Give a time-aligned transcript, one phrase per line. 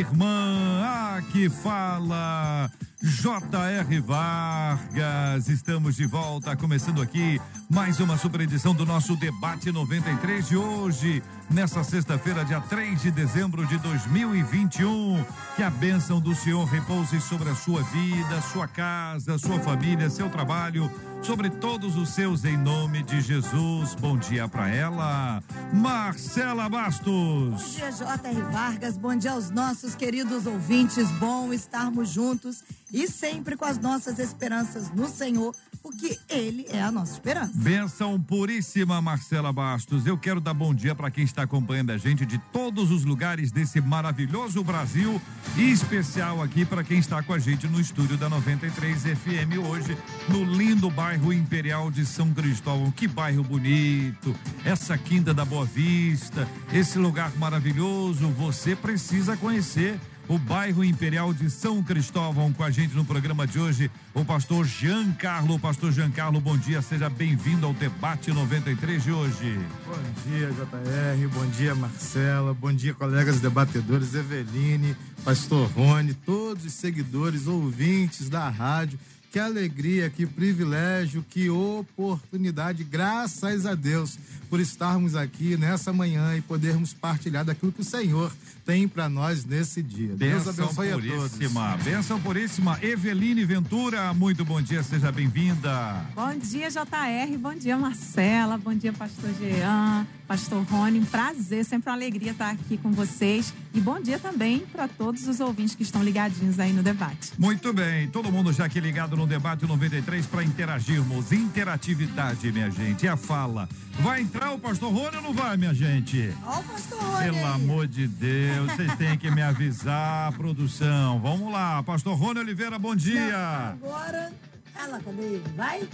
[0.00, 0.82] Irmã.
[1.18, 2.70] Aqui fala
[3.02, 4.00] J.R.
[4.00, 5.48] Vargas.
[5.48, 7.38] Estamos de volta, começando aqui
[7.70, 13.12] mais uma super edição do nosso Debate 93 de hoje, nessa sexta-feira, dia 3 de
[13.12, 15.24] dezembro de 2021.
[15.54, 20.28] Que a bênção do Senhor repouse sobre a sua vida, sua casa, sua família, seu
[20.28, 20.90] trabalho,
[21.22, 23.94] sobre todos os seus, em nome de Jesus.
[23.94, 25.40] Bom dia para ela,
[25.72, 27.04] Marcela Bastos.
[27.06, 28.42] Bom dia, J.R.
[28.50, 28.96] Vargas.
[28.96, 31.08] Bom dia aos nossos queridos ouvintes.
[31.12, 36.92] Bom estarmos juntos e sempre com as nossas esperanças no Senhor, porque Ele é a
[36.92, 37.52] nossa esperança.
[37.54, 40.06] Benção puríssima, Marcela Bastos.
[40.06, 43.50] Eu quero dar bom dia para quem está acompanhando a gente de todos os lugares
[43.50, 45.20] desse maravilhoso Brasil
[45.56, 49.96] e especial aqui para quem está com a gente no estúdio da 93 FM hoje,
[50.28, 52.90] no lindo bairro Imperial de São Cristóvão.
[52.90, 59.98] Que bairro bonito, essa quinta da Boa Vista, esse lugar maravilhoso, você precisa conhecer
[60.30, 62.52] o bairro Imperial de São Cristóvão.
[62.52, 65.58] Com a gente no programa de hoje, o pastor Giancarlo.
[65.58, 69.58] Pastor Giancarlo, bom dia, seja bem-vindo ao debate 93 de hoje.
[69.84, 76.74] Bom dia, JR, bom dia, Marcela, bom dia, colegas debatedores, Eveline, pastor Rony, todos os
[76.74, 79.00] seguidores, ouvintes da rádio.
[79.32, 86.40] Que alegria, que privilégio, que oportunidade, graças a Deus, por estarmos aqui nessa manhã e
[86.40, 88.32] podermos partilhar daquilo que o Senhor
[88.64, 90.14] tem para nós nesse dia.
[90.14, 91.10] Deus Benção abençoe a todos.
[91.32, 92.78] puríssima, benção puríssima.
[92.82, 96.04] Eveline Ventura, muito bom dia, seja bem-vinda.
[96.14, 97.38] Bom dia, JR.
[97.38, 98.56] Bom dia, Marcela.
[98.58, 101.00] Bom dia, Pastor Jean, Pastor Rony.
[101.00, 103.52] Um prazer, sempre uma alegria estar aqui com vocês.
[103.72, 107.32] E bom dia também para todos os ouvintes que estão ligadinhos aí no debate.
[107.38, 111.32] Muito bem, todo mundo já aqui ligado no debate 93 para interagirmos.
[111.32, 113.68] Interatividade, minha gente, e a fala.
[114.00, 116.32] Vai entrar o pastor Rony ou não vai, minha gente?
[116.44, 117.24] Ó, o pastor Rony.
[117.24, 117.44] Pelo aí.
[117.44, 121.18] amor de Deus, vocês têm que me avisar, produção.
[121.20, 123.76] Vamos lá, pastor Rony Oliveira, bom dia.
[123.80, 124.32] Não, agora.
[124.76, 125.40] Ela, cadê?
[125.56, 125.88] Vai?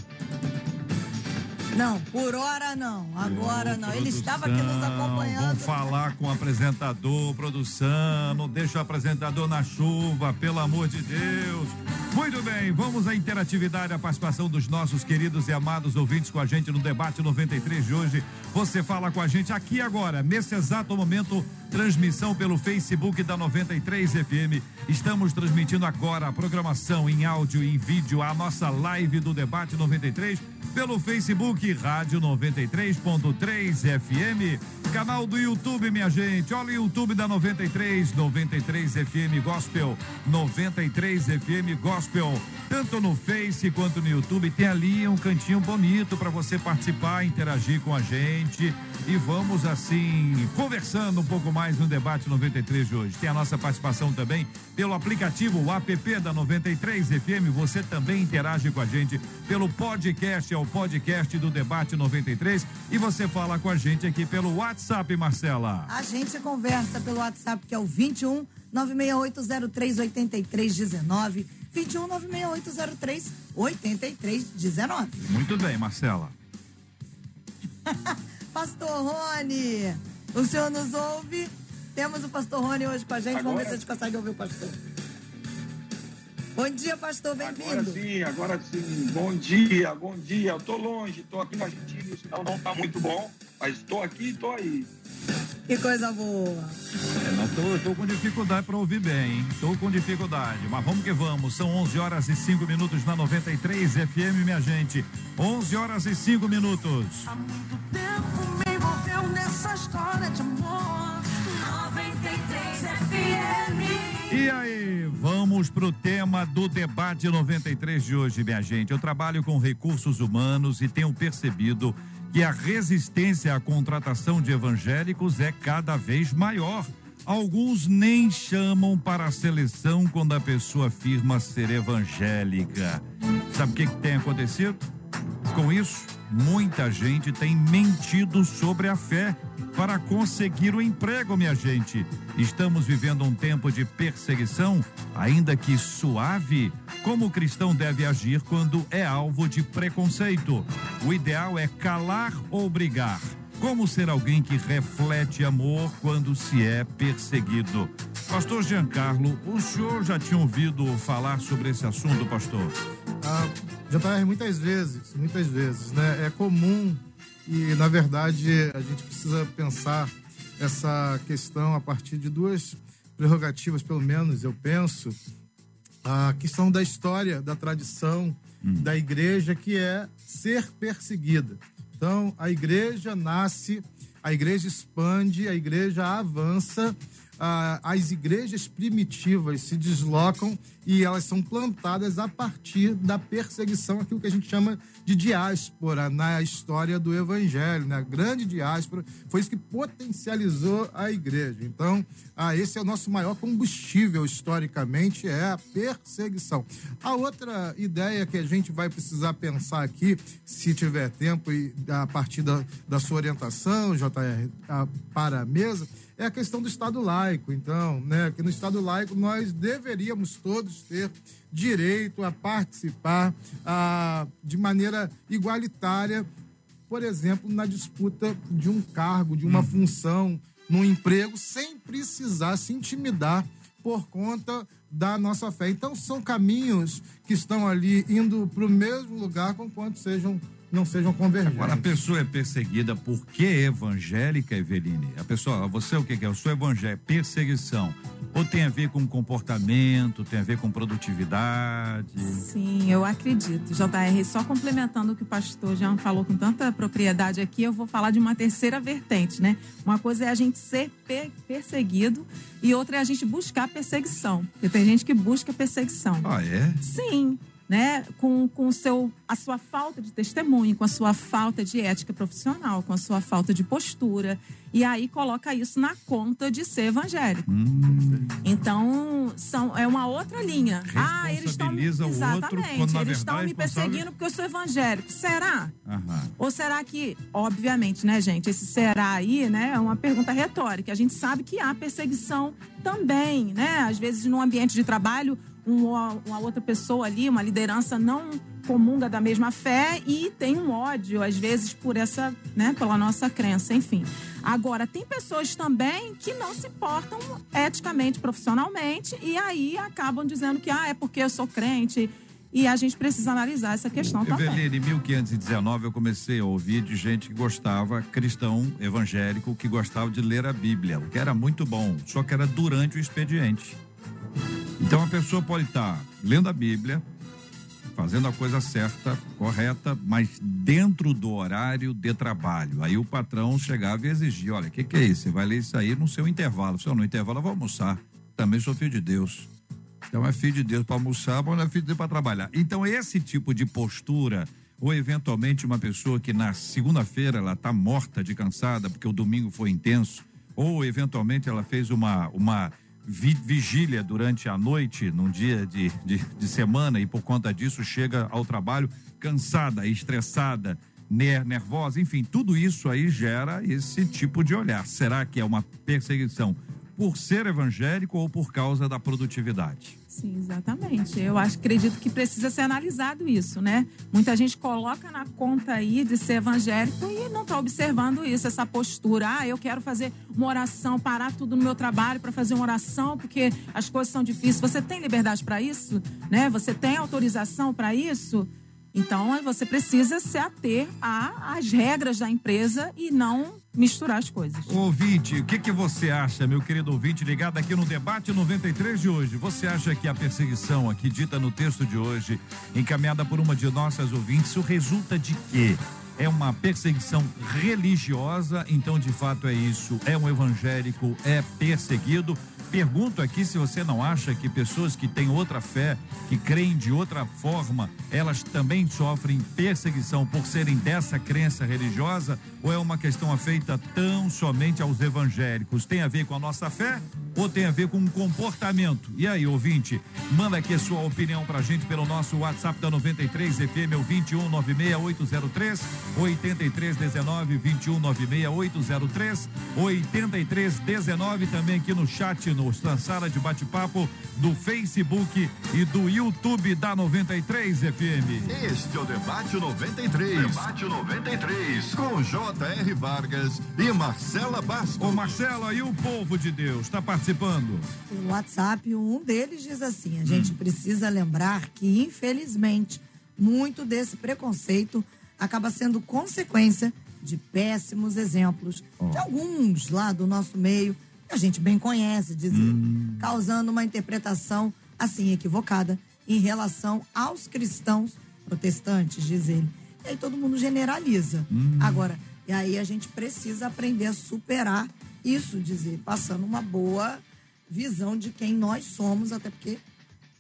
[1.77, 3.07] Não, por hora não.
[3.15, 3.93] Agora não.
[3.93, 5.47] Ele estava aqui nos Produção, acompanhando.
[5.47, 8.35] Vamos falar com o apresentador, produção.
[8.35, 11.69] Não deixa o apresentador na chuva, pelo amor de Deus.
[12.15, 16.47] Muito bem, vamos à interatividade, a participação dos nossos queridos e amados ouvintes com a
[16.47, 18.25] gente no debate 93 de hoje.
[18.55, 24.13] Você fala com a gente aqui agora, nesse exato momento, transmissão pelo Facebook da 93
[24.13, 24.63] FM.
[24.89, 29.77] Estamos transmitindo agora a programação em áudio e em vídeo, a nossa live do debate
[29.77, 30.41] 93
[30.75, 34.61] pelo Facebook Rádio 93.3 FM,
[34.93, 36.53] canal do YouTube, minha gente.
[36.55, 39.97] Olha o YouTube da 93, 93 FM Gospel,
[40.27, 42.33] 93 FM Gospel.
[42.69, 47.81] Tanto no Face quanto no YouTube tem ali um cantinho bonito para você participar, interagir
[47.81, 48.75] com a gente
[49.07, 53.17] e vamos assim conversando um pouco mais no debate 93 de hoje.
[53.19, 57.51] Tem a nossa participação também pelo aplicativo o app da 93 FM.
[57.55, 62.97] Você também interage com a gente pelo podcast, é o podcast do debate 93 e
[62.97, 65.85] você fala com a gente aqui pelo WhatsApp, Marcela.
[65.87, 71.47] A gente conversa pelo WhatsApp, que é o 21 96803 8319.
[71.73, 75.11] 21 96803 8319.
[75.29, 76.31] Muito bem, Marcela.
[78.55, 79.95] Pastor Rony,
[80.35, 81.47] o senhor nos ouve?
[81.95, 83.43] Temos o pastor Rony hoje com a gente.
[83.43, 84.69] Vamos ver se a gente consegue ouvir o pastor.
[86.57, 87.93] Bom dia, pastor, Agora bem-vindo.
[87.93, 89.11] sim, agora sim.
[89.13, 90.53] Bom dia, bom dia.
[90.53, 94.03] Eu tô longe, tô aqui na Argentina, o sinal não tá muito bom, mas tô
[94.03, 94.87] aqui e tô aí.
[95.67, 96.49] Que coisa boa.
[97.29, 99.47] É, não tô, tô com dificuldade para ouvir bem, hein?
[99.61, 101.55] Tô com dificuldade, mas vamos que vamos.
[101.55, 105.05] São 11 horas e 5 minutos na 93 FM, minha gente.
[105.39, 107.05] 11 horas e 5 minutos.
[107.27, 111.06] Há muito tempo me envolveu nessa história de amor.
[114.37, 118.93] E aí, vamos pro tema do debate 93 de hoje, minha gente.
[118.93, 121.95] Eu trabalho com recursos humanos e tenho percebido
[122.35, 126.85] que a resistência à contratação de evangélicos é cada vez maior.
[127.25, 133.03] Alguns nem chamam para a seleção quando a pessoa afirma ser evangélica.
[133.55, 134.77] Sabe o que, que tem acontecido
[135.55, 136.17] com isso?
[136.31, 139.37] muita gente tem mentido sobre a fé
[139.77, 142.05] para conseguir o emprego, minha gente.
[142.39, 144.83] Estamos vivendo um tempo de perseguição,
[145.15, 146.73] ainda que suave.
[147.05, 150.65] Como o cristão deve agir quando é alvo de preconceito?
[151.05, 153.21] O ideal é calar ou brigar.
[153.61, 157.89] Como ser alguém que reflete amor quando se é perseguido?
[158.29, 162.71] Pastor Giancarlo, o senhor já tinha ouvido falar sobre esse assunto, pastor?
[163.25, 163.49] Ah,
[163.91, 166.27] JR, muitas vezes, muitas vezes, né?
[166.27, 166.95] É comum
[167.49, 170.11] e, na verdade, a gente precisa pensar
[170.59, 172.77] essa questão a partir de duas
[173.17, 175.11] prerrogativas, pelo menos, eu penso.
[176.05, 181.57] A questão da história, da tradição da igreja, que é ser perseguida.
[181.97, 183.83] Então, a igreja nasce,
[184.23, 186.97] a igreja expande, a igreja avança,
[187.39, 194.21] ah, as igrejas primitivas se deslocam e elas são plantadas a partir da perseguição, aquilo
[194.21, 197.97] que a gente chama de diáspora na história do evangelho, né?
[197.97, 201.59] A grande diáspora foi isso que potencializou a igreja.
[201.63, 202.07] Então,
[202.37, 206.65] ah, esse é o nosso maior combustível historicamente, é a perseguição.
[207.03, 212.07] A outra ideia que a gente vai precisar pensar aqui, se tiver tempo e a
[212.07, 214.49] partir da, da sua orientação, JR,
[215.13, 215.87] para a mesa,
[216.19, 217.53] é a questão do Estado laico.
[217.53, 221.11] Então, né, que no Estado laico nós deveríamos todos ter
[221.53, 223.35] direito a participar
[223.65, 226.25] ah, de maneira igualitária,
[226.89, 232.73] por exemplo, na disputa de um cargo, de uma função, num emprego, sem precisar se
[232.73, 233.47] intimidar
[233.83, 235.69] por conta da nossa fé.
[235.69, 240.41] Então, são caminhos que estão ali indo para o mesmo lugar, conquanto sejam
[240.73, 241.57] não sejam convergentes.
[241.57, 245.09] Agora, a pessoa é perseguida porque é evangélica, Eveline?
[245.19, 246.29] A pessoa, você o que que é?
[246.29, 247.95] Eu sou evangélico, perseguição.
[248.35, 252.19] Ou tem a ver com comportamento, tem a ver com produtividade?
[252.19, 253.73] Sim, eu acredito.
[253.73, 257.87] JR, só complementando o que o pastor Jean falou com tanta propriedade aqui, eu vou
[257.87, 259.57] falar de uma terceira vertente, né?
[259.85, 262.27] Uma coisa é a gente ser pe- perseguido
[262.63, 264.45] e outra é a gente buscar perseguição.
[264.53, 266.21] Porque tem gente que busca perseguição.
[266.25, 266.75] Ah, é?
[266.83, 268.05] Sim, né?
[268.19, 272.83] Com, com seu, a sua falta de testemunho, com a sua falta de ética profissional,
[272.83, 274.39] com a sua falta de postura.
[274.73, 277.51] E aí coloca isso na conta de ser evangélico.
[277.51, 278.27] Hum.
[278.45, 280.83] Então, são, é uma outra linha.
[280.95, 281.69] Ah, eles estão.
[281.69, 282.93] Outro, Exatamente.
[282.93, 285.11] na eles estão me perseguindo porque eu sou evangélico.
[285.11, 285.71] Será?
[285.87, 286.31] Aham.
[286.39, 290.93] Ou será que, obviamente, né, gente, esse será aí, né, é uma pergunta retórica.
[290.93, 292.53] A gente sabe que há perseguição
[292.83, 293.79] também, né?
[293.81, 298.31] Às vezes, no ambiente de trabalho, uma, outra pessoa ali, uma liderança não
[298.67, 303.29] comunga da mesma fé e tem um ódio, às vezes, por essa, né, pela nossa
[303.29, 304.05] crença, enfim.
[304.43, 307.19] Agora, tem pessoas também que não se portam
[307.53, 312.09] eticamente, profissionalmente, e aí acabam dizendo que, ah, é porque eu sou crente.
[312.53, 314.47] E a gente precisa analisar essa questão também.
[314.47, 320.11] Eveline, em 1519 eu comecei a ouvir de gente que gostava, cristão evangélico, que gostava
[320.11, 323.77] de ler a Bíblia, o que era muito bom, só que era durante o expediente.
[324.81, 327.03] Então a pessoa pode estar lendo a Bíblia,
[327.95, 332.83] fazendo a coisa certa, correta, mas dentro do horário de trabalho.
[332.83, 335.23] Aí o patrão chegava e exigia: olha, o que, que é isso?
[335.23, 336.79] Você vai ler isso aí no seu intervalo.
[336.79, 337.99] Se eu no intervalo, eu vou almoçar.
[338.37, 339.49] Também sou filho de Deus.
[340.09, 342.51] Então é filho de Deus para almoçar, mas não é filho de Deus para trabalhar.
[342.53, 344.47] Então esse tipo de postura,
[344.79, 349.51] ou eventualmente uma pessoa que na segunda-feira ela está morta de cansada porque o domingo
[349.51, 350.23] foi intenso,
[350.55, 352.73] ou eventualmente ela fez uma, uma
[353.07, 358.27] vigília durante a noite, num dia de, de, de semana, e por conta disso chega
[358.31, 360.77] ao trabalho cansada, estressada,
[361.09, 364.87] ner- nervosa, enfim, tudo isso aí gera esse tipo de olhar.
[364.87, 366.55] Será que é uma perseguição
[366.97, 369.99] por ser evangélico ou por causa da produtividade?
[370.09, 371.21] Sim, exatamente.
[371.21, 373.87] Eu acho, acredito que precisa ser analisado isso, né?
[374.11, 378.65] Muita gente coloca na conta aí de ser evangélico e não está observando isso, essa
[378.65, 379.41] postura.
[379.41, 383.19] Ah, eu quero fazer uma oração, parar tudo no meu trabalho para fazer uma oração
[383.19, 384.61] porque as coisas são difíceis.
[384.61, 386.49] Você tem liberdade para isso, né?
[386.49, 388.49] Você tem autorização para isso?
[388.97, 394.67] Então você precisa se ater às regras da empresa e não misturar as coisas.
[394.69, 399.09] Ouvinte, o que, que você acha, meu querido ouvinte, ligado aqui no debate 93 de
[399.11, 399.37] hoje?
[399.37, 402.41] Você acha que a perseguição aqui dita no texto de hoje,
[402.75, 405.77] encaminhada por uma de nossas ouvintes, resulta de quê?
[406.19, 407.23] É uma perseguição
[407.53, 410.01] religiosa, então de fato é isso.
[410.07, 412.37] É um evangélico, é perseguido.
[412.71, 415.97] Pergunto aqui se você não acha que pessoas que têm outra fé,
[416.29, 422.73] que creem de outra forma, elas também sofrem perseguição por serem dessa crença religiosa ou
[422.73, 425.85] é uma questão feita tão somente aos evangélicos?
[425.85, 427.01] Tem a ver com a nossa fé
[427.37, 429.11] ou tem a ver com comportamento?
[429.17, 430.01] E aí, ouvinte,
[430.33, 434.05] manda aqui a sua opinião pra gente pelo nosso WhatsApp da 93 FM, é o
[434.05, 435.81] 2196803
[436.19, 444.09] 8319 2196803 8319 também aqui no chat, no na sala de bate-papo
[444.39, 448.51] do Facebook e do YouTube da 93 FM.
[448.65, 450.47] Este é o Debate 93.
[450.47, 451.95] Debate 93.
[451.95, 452.95] Com J.R.
[452.95, 454.99] Vargas e Marcela Bastos.
[455.01, 457.79] Ô Marcela, e o povo de Deus está participando?
[458.11, 463.01] O WhatsApp, um deles diz assim: a gente precisa lembrar que, infelizmente,
[463.39, 465.05] muito desse preconceito
[465.39, 466.91] acaba sendo consequência
[467.23, 470.97] de péssimos exemplos de alguns lá do nosso meio,
[471.29, 472.75] que a gente bem conhece, dizer,
[473.19, 478.13] causando uma interpretação assim equivocada em relação aos cristãos
[478.45, 479.69] protestantes, diz ele.
[480.05, 481.47] E aí todo mundo generaliza.
[481.81, 484.89] Agora, e aí a gente precisa aprender a superar
[485.25, 487.19] isso, dizer, passando uma boa
[487.69, 489.79] visão de quem nós somos, até porque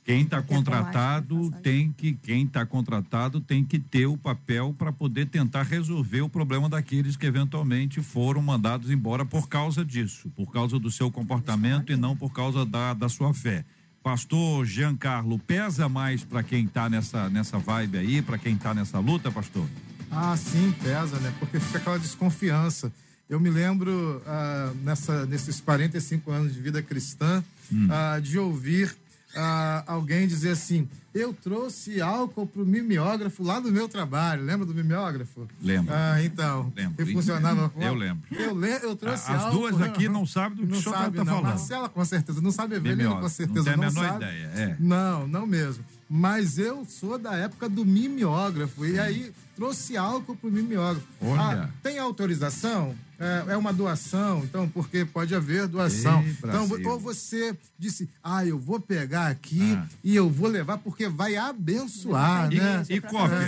[0.06, 4.92] Quem está tomar contratado tem que quem está contratado tem que ter o papel para
[4.92, 10.52] poder tentar resolver o problema daqueles que eventualmente foram mandados embora por causa disso, por
[10.52, 13.64] causa do seu comportamento e não por causa da, da sua fé.
[14.00, 19.00] Pastor Giancarlo, pesa mais para quem está nessa nessa vibe aí, para quem está nessa
[19.00, 19.66] luta, pastor?
[20.08, 21.34] Ah, sim, pesa, né?
[21.40, 22.92] Porque fica aquela desconfiança.
[23.28, 27.42] Eu me lembro, ah, nessa, nesses 45 anos de vida cristã,
[27.90, 28.96] ah, de ouvir
[29.36, 34.42] ah, alguém dizer assim: Eu trouxe álcool pro mimeógrafo lá do meu trabalho.
[34.44, 35.46] Lembra do mimeógrafo?
[35.62, 35.94] Lembro.
[35.94, 36.72] Ah, então.
[36.74, 37.04] Lembro.
[37.04, 38.22] Que funcionava com Eu lembro.
[38.30, 38.78] Eu, le...
[38.82, 39.58] eu trouxe As álcool.
[39.58, 41.24] duas aqui não sabem do que Não o senhor tá não.
[41.24, 41.42] falando.
[41.44, 42.40] Marcela, com certeza.
[42.40, 43.58] Não sabe Evelina, com certeza.
[43.58, 44.24] Não tem a menor sabe.
[44.24, 44.76] ideia, é.
[44.80, 45.84] Não, não mesmo.
[46.08, 48.86] Mas eu sou da época do mimeógrafo.
[48.86, 51.06] E aí trouxe álcool pro mimeógrafo.
[51.20, 51.64] Olha.
[51.64, 52.94] Ah, tem autorização?
[53.18, 56.23] É, é uma doação, então, porque pode haver doação.
[56.23, 59.87] Ei, então, ou você disse, ah, eu vou pegar aqui Ah.
[60.04, 62.85] e eu vou levar porque vai abençoar, E- né?
[62.90, 63.38] e cópia?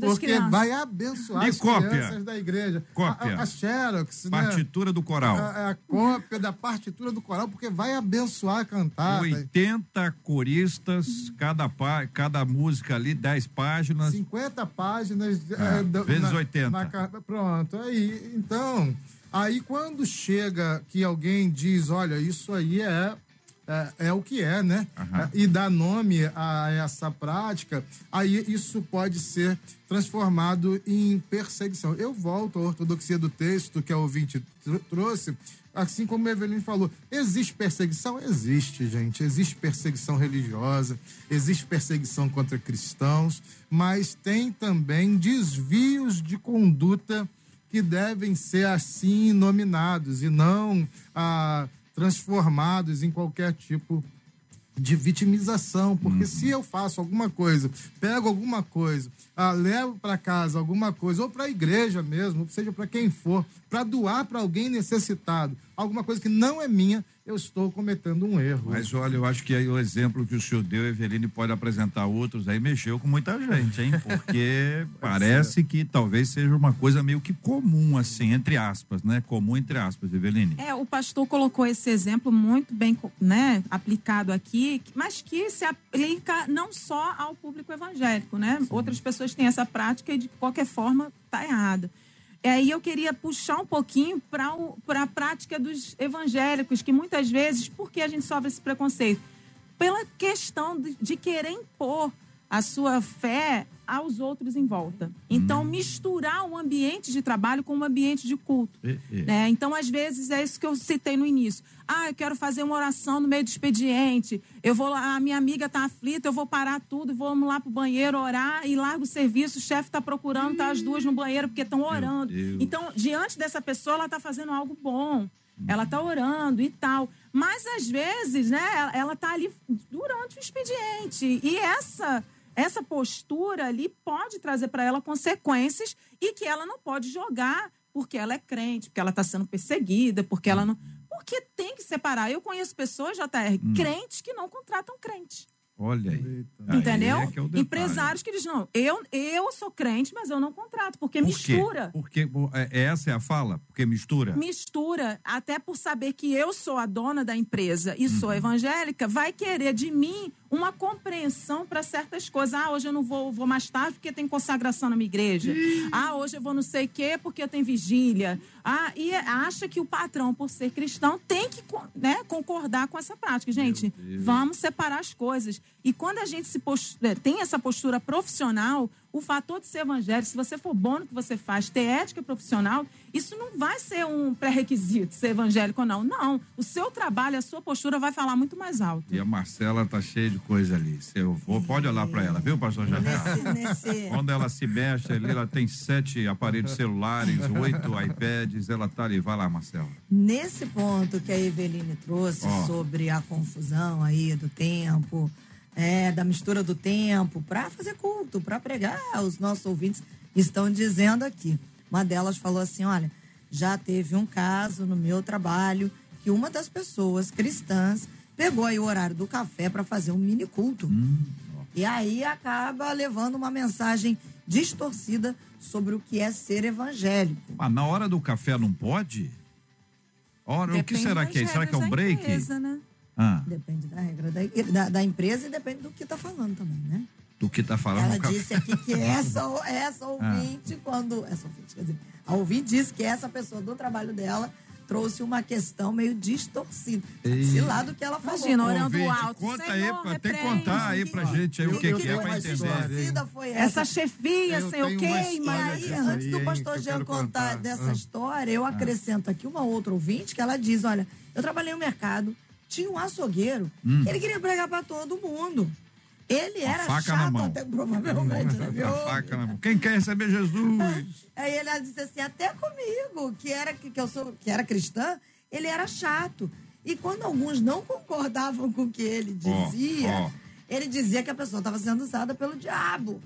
[0.00, 0.50] das Porque crianças.
[0.50, 1.88] vai abençoar E as cópia?
[1.88, 2.84] crianças da igreja.
[2.94, 3.36] Cópia?
[3.38, 4.30] A, a, Xerox, né?
[4.30, 5.36] Partitura do coral.
[5.36, 9.22] A, a cópia da partitura do coral, porque vai abençoar a cantada.
[9.22, 14.10] 80 coristas, cada, pá, cada música ali, 10 páginas.
[14.12, 15.40] 50 páginas.
[15.50, 16.70] É, eh, do- vezes na- 80.
[16.70, 18.32] na pronto, aí.
[18.36, 18.94] Então,
[19.32, 23.14] aí quando chega que alguém diz: olha, isso aí é.
[23.64, 24.88] É, é o que é, né?
[24.98, 29.56] É, E dá nome a essa prática, aí isso pode ser
[29.88, 31.94] transformado em perseguição.
[31.94, 35.36] Eu volto à ortodoxia do texto que a ouvinte tr- trouxe,
[35.72, 36.90] assim como a Evelyn falou.
[37.08, 38.18] Existe perseguição?
[38.18, 39.22] Existe, gente.
[39.22, 40.98] Existe perseguição religiosa,
[41.30, 47.28] existe perseguição contra cristãos, mas tem também desvios de conduta
[47.72, 54.04] que devem ser assim nominados e não ah, transformados em qualquer tipo
[54.76, 60.58] de vitimização, porque se eu faço alguma coisa, pego alguma coisa, ah, levo para casa
[60.58, 64.68] alguma coisa, ou para a igreja mesmo, seja para quem for, para doar para alguém
[64.68, 68.64] necessitado, alguma coisa que não é minha, eu estou cometendo um erro.
[68.66, 72.04] Mas olha, eu acho que aí o exemplo que o senhor deu, Eveline, pode apresentar
[72.04, 73.92] outros aí, mexeu com muita gente, hein?
[74.04, 79.22] Porque parece que talvez seja uma coisa meio que comum, assim, entre aspas, né?
[79.26, 80.54] Comum entre aspas, Eveline.
[80.58, 86.46] É, o pastor colocou esse exemplo muito bem né, aplicado aqui, mas que se aplica
[86.46, 88.58] não só ao público evangélico, né?
[88.68, 91.88] Outras pessoas têm essa prática e de qualquer forma está errado.
[92.44, 97.68] E aí eu queria puxar um pouquinho para a prática dos evangélicos, que muitas vezes,
[97.68, 99.20] por que a gente sofre esse preconceito?
[99.78, 102.12] Pela questão de, de querer impor
[102.52, 105.10] a sua fé aos outros em volta.
[105.28, 108.78] Então, misturar o ambiente de trabalho com o ambiente de culto.
[108.84, 109.22] É, é.
[109.22, 109.48] né?
[109.48, 111.64] Então, às vezes, é isso que eu citei no início.
[111.88, 114.42] Ah, eu quero fazer uma oração no meio do expediente.
[114.62, 117.70] Eu vou lá, a minha amiga está aflita, eu vou parar tudo, vamos lá pro
[117.70, 119.58] banheiro orar e largo o serviço.
[119.58, 122.34] O chefe está procurando, tá as duas no banheiro porque estão orando.
[122.60, 125.26] Então, diante dessa pessoa, ela está fazendo algo bom.
[125.66, 127.08] Ela está orando e tal.
[127.32, 129.50] Mas, às vezes, né, ela está ali
[129.90, 131.40] durante o expediente.
[131.42, 132.22] E essa
[132.54, 138.16] essa postura ali pode trazer para ela consequências e que ela não pode jogar porque
[138.16, 140.78] ela é crente, porque ela está sendo perseguida, porque ela não.
[141.08, 142.30] Porque tem que separar.
[142.30, 145.46] Eu conheço pessoas, JR, crentes que não contratam crente.
[145.82, 146.46] Olha aí.
[146.68, 147.16] Aí Entendeu?
[147.18, 147.42] é que é.
[147.60, 148.68] Empresários que eles não.
[148.72, 151.52] Eu, eu sou crente, mas eu não contrato, porque Por quê?
[151.54, 151.90] mistura.
[151.92, 153.60] Porque é, essa é a fala?
[153.66, 154.36] Porque mistura?
[154.36, 158.20] Mistura, até por saber que eu sou a dona da empresa e Uhum.
[158.20, 162.52] sou evangélica, vai querer de mim uma compreensão para certas coisas.
[162.54, 165.52] Ah, hoje eu não vou, vou mais tarde porque tem consagração na minha igreja.
[165.90, 168.38] Ah, hoje eu vou não sei o quê porque eu tenho vigília.
[168.62, 171.62] Ah, e acha que o patrão, por ser cristão, tem que
[171.96, 173.50] né, concordar com essa prática.
[173.50, 175.60] Gente, vamos separar as coisas.
[175.84, 179.80] E quando a gente se pos- eh, tem essa postura profissional, o fator de ser
[179.80, 183.78] evangélico, se você for bom no que você faz, ter ética profissional, isso não vai
[183.78, 186.02] ser um pré-requisito, ser evangélico ou não.
[186.02, 186.40] Não.
[186.56, 189.12] O seu trabalho, a sua postura vai falar muito mais alto.
[189.12, 191.02] E a Marcela tá cheia de coisa ali.
[191.02, 193.52] Se eu vou, pode olhar para ela, viu, pastor Jafé?
[193.52, 198.88] Nesse, nesse, Quando ela se mexe ali, ela tem sete aparelhos celulares, oito iPads, ela
[198.88, 199.20] tá ali.
[199.20, 199.88] Vai lá, Marcela.
[200.10, 202.66] nesse ponto que a Eveline trouxe Ó.
[202.66, 205.30] sobre a confusão aí do tempo,
[205.74, 210.02] é, da mistura do tempo, para fazer culto, para pregar, os nossos ouvintes
[210.34, 211.58] estão dizendo aqui.
[211.90, 213.10] Uma delas falou assim: olha,
[213.50, 215.90] já teve um caso no meu trabalho
[216.22, 220.46] que uma das pessoas cristãs pegou aí o horário do café para fazer um mini
[220.46, 220.90] culto.
[221.74, 227.40] E aí acaba levando uma mensagem distorcida sobre o que é ser evangélico.
[227.56, 229.30] Mas na hora do café não pode?
[230.44, 231.46] Ora, o que será que é?
[231.46, 232.20] Será que é um break?
[232.20, 232.78] empresa, né?
[233.16, 234.40] Ah, Depende da regra da,
[234.72, 237.02] da, da empresa e depende do que tá falando também, né?
[237.38, 239.68] do que tá falando Ela disse aqui que essa, Ah.
[239.70, 241.24] essa ouvinte, quando.
[241.26, 244.48] Essa ouvinte, quer dizer, a ouvinte disse que essa pessoa do trabalho dela
[244.86, 247.02] trouxe uma questão meio distorcida.
[247.24, 248.38] Se lá do que ela falou.
[248.38, 249.40] Imagina, orando Ouvinte, alto.
[249.40, 250.58] conta Senhor, aí, pra- tem que repreende.
[250.64, 252.56] contar aí pra gente aí o que, Eu- que é pra entender.
[253.26, 253.84] foi Essa essa.
[253.86, 254.94] chefia, Eu E
[255.34, 257.56] história aí, antes do pastor que eu Jean contar contar.
[257.56, 257.92] dessa Ah.
[257.92, 262.36] história, eu acrescento aqui uma outra ouvinte que ela diz: olha, eu trabalhei no mercado,
[262.72, 263.70] tinha um açougueiro,
[264.06, 265.70] ele queria pregar pra todo mundo.
[266.28, 266.68] Ele Hum.
[266.68, 267.44] era faca na chato mão.
[267.46, 268.70] até provavelmente, né?
[268.70, 268.88] meu?
[269.04, 269.56] Faca na mão.
[269.58, 271.06] Quem quer receber Jesus?
[271.36, 275.20] Aí ele disse assim, até comigo, que era que, que eu sou, que era cristã,
[275.50, 276.50] ele era chato.
[276.84, 280.30] E quando alguns não concordavam com o que ele dizia, ó.
[280.68, 283.20] ele dizia que a pessoa estava sendo usada pelo diabo.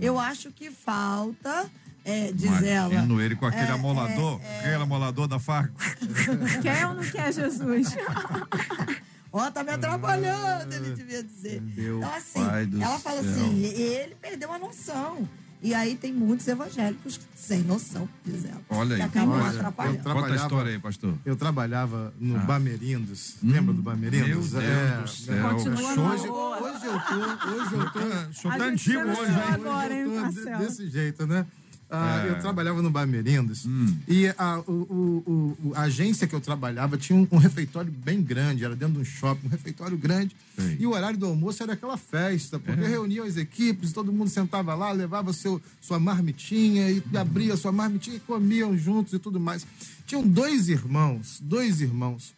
[0.00, 1.70] Eu acho que falta,
[2.04, 2.92] é, diz ela.
[2.92, 5.72] Imagino ele com aquele é, amolador, aquele amolador da faca.
[6.62, 7.88] Quer ou não quer Jesus?
[9.32, 11.60] Ó, tá me atrapalhando, ele devia dizer.
[11.62, 13.30] Meu então, assim, pai do ela fala céu.
[13.30, 15.28] assim, e- ele perdeu a noção.
[15.62, 18.62] E aí tem muitos evangélicos sem noção, diz ela.
[18.70, 19.02] Olha aí.
[19.02, 19.98] Que acabam Olha, atrapalhando.
[20.08, 21.14] eu Conta a história aí, pastor.
[21.22, 22.40] Eu trabalhava no Ah.
[22.40, 23.36] Bamerindos.
[23.42, 24.52] Lembra do Bamerindos?
[24.52, 25.50] Meu Deus É, do céu.
[25.50, 26.62] Continua Hoje, hoje, boa.
[26.62, 27.50] hoje eu tô.
[27.50, 28.48] Hoje eu tô.
[28.48, 29.38] A tá antigo hoje, hein?
[29.52, 31.46] agora, hein, eu tô desse jeito, né?
[31.90, 32.30] Ah, É.
[32.30, 33.96] Eu trabalhava no Bamerindos Hum.
[34.06, 38.64] e a, o, o- a agência que eu trabalhava tinha um, um refeitório bem grande,
[38.64, 40.36] era dentro de um shopping, um refeitório grande.
[40.54, 40.76] Sei.
[40.78, 42.86] E o horário do almoço era aquela festa, porque É.
[42.88, 48.16] reuniam as equipes, todo mundo sentava lá, levava seu, sua marmitinha e abria sua marmitinha
[48.16, 49.66] e comiam juntos e tudo mais.
[50.06, 52.32] Tinham dois irmãos, dois irmãos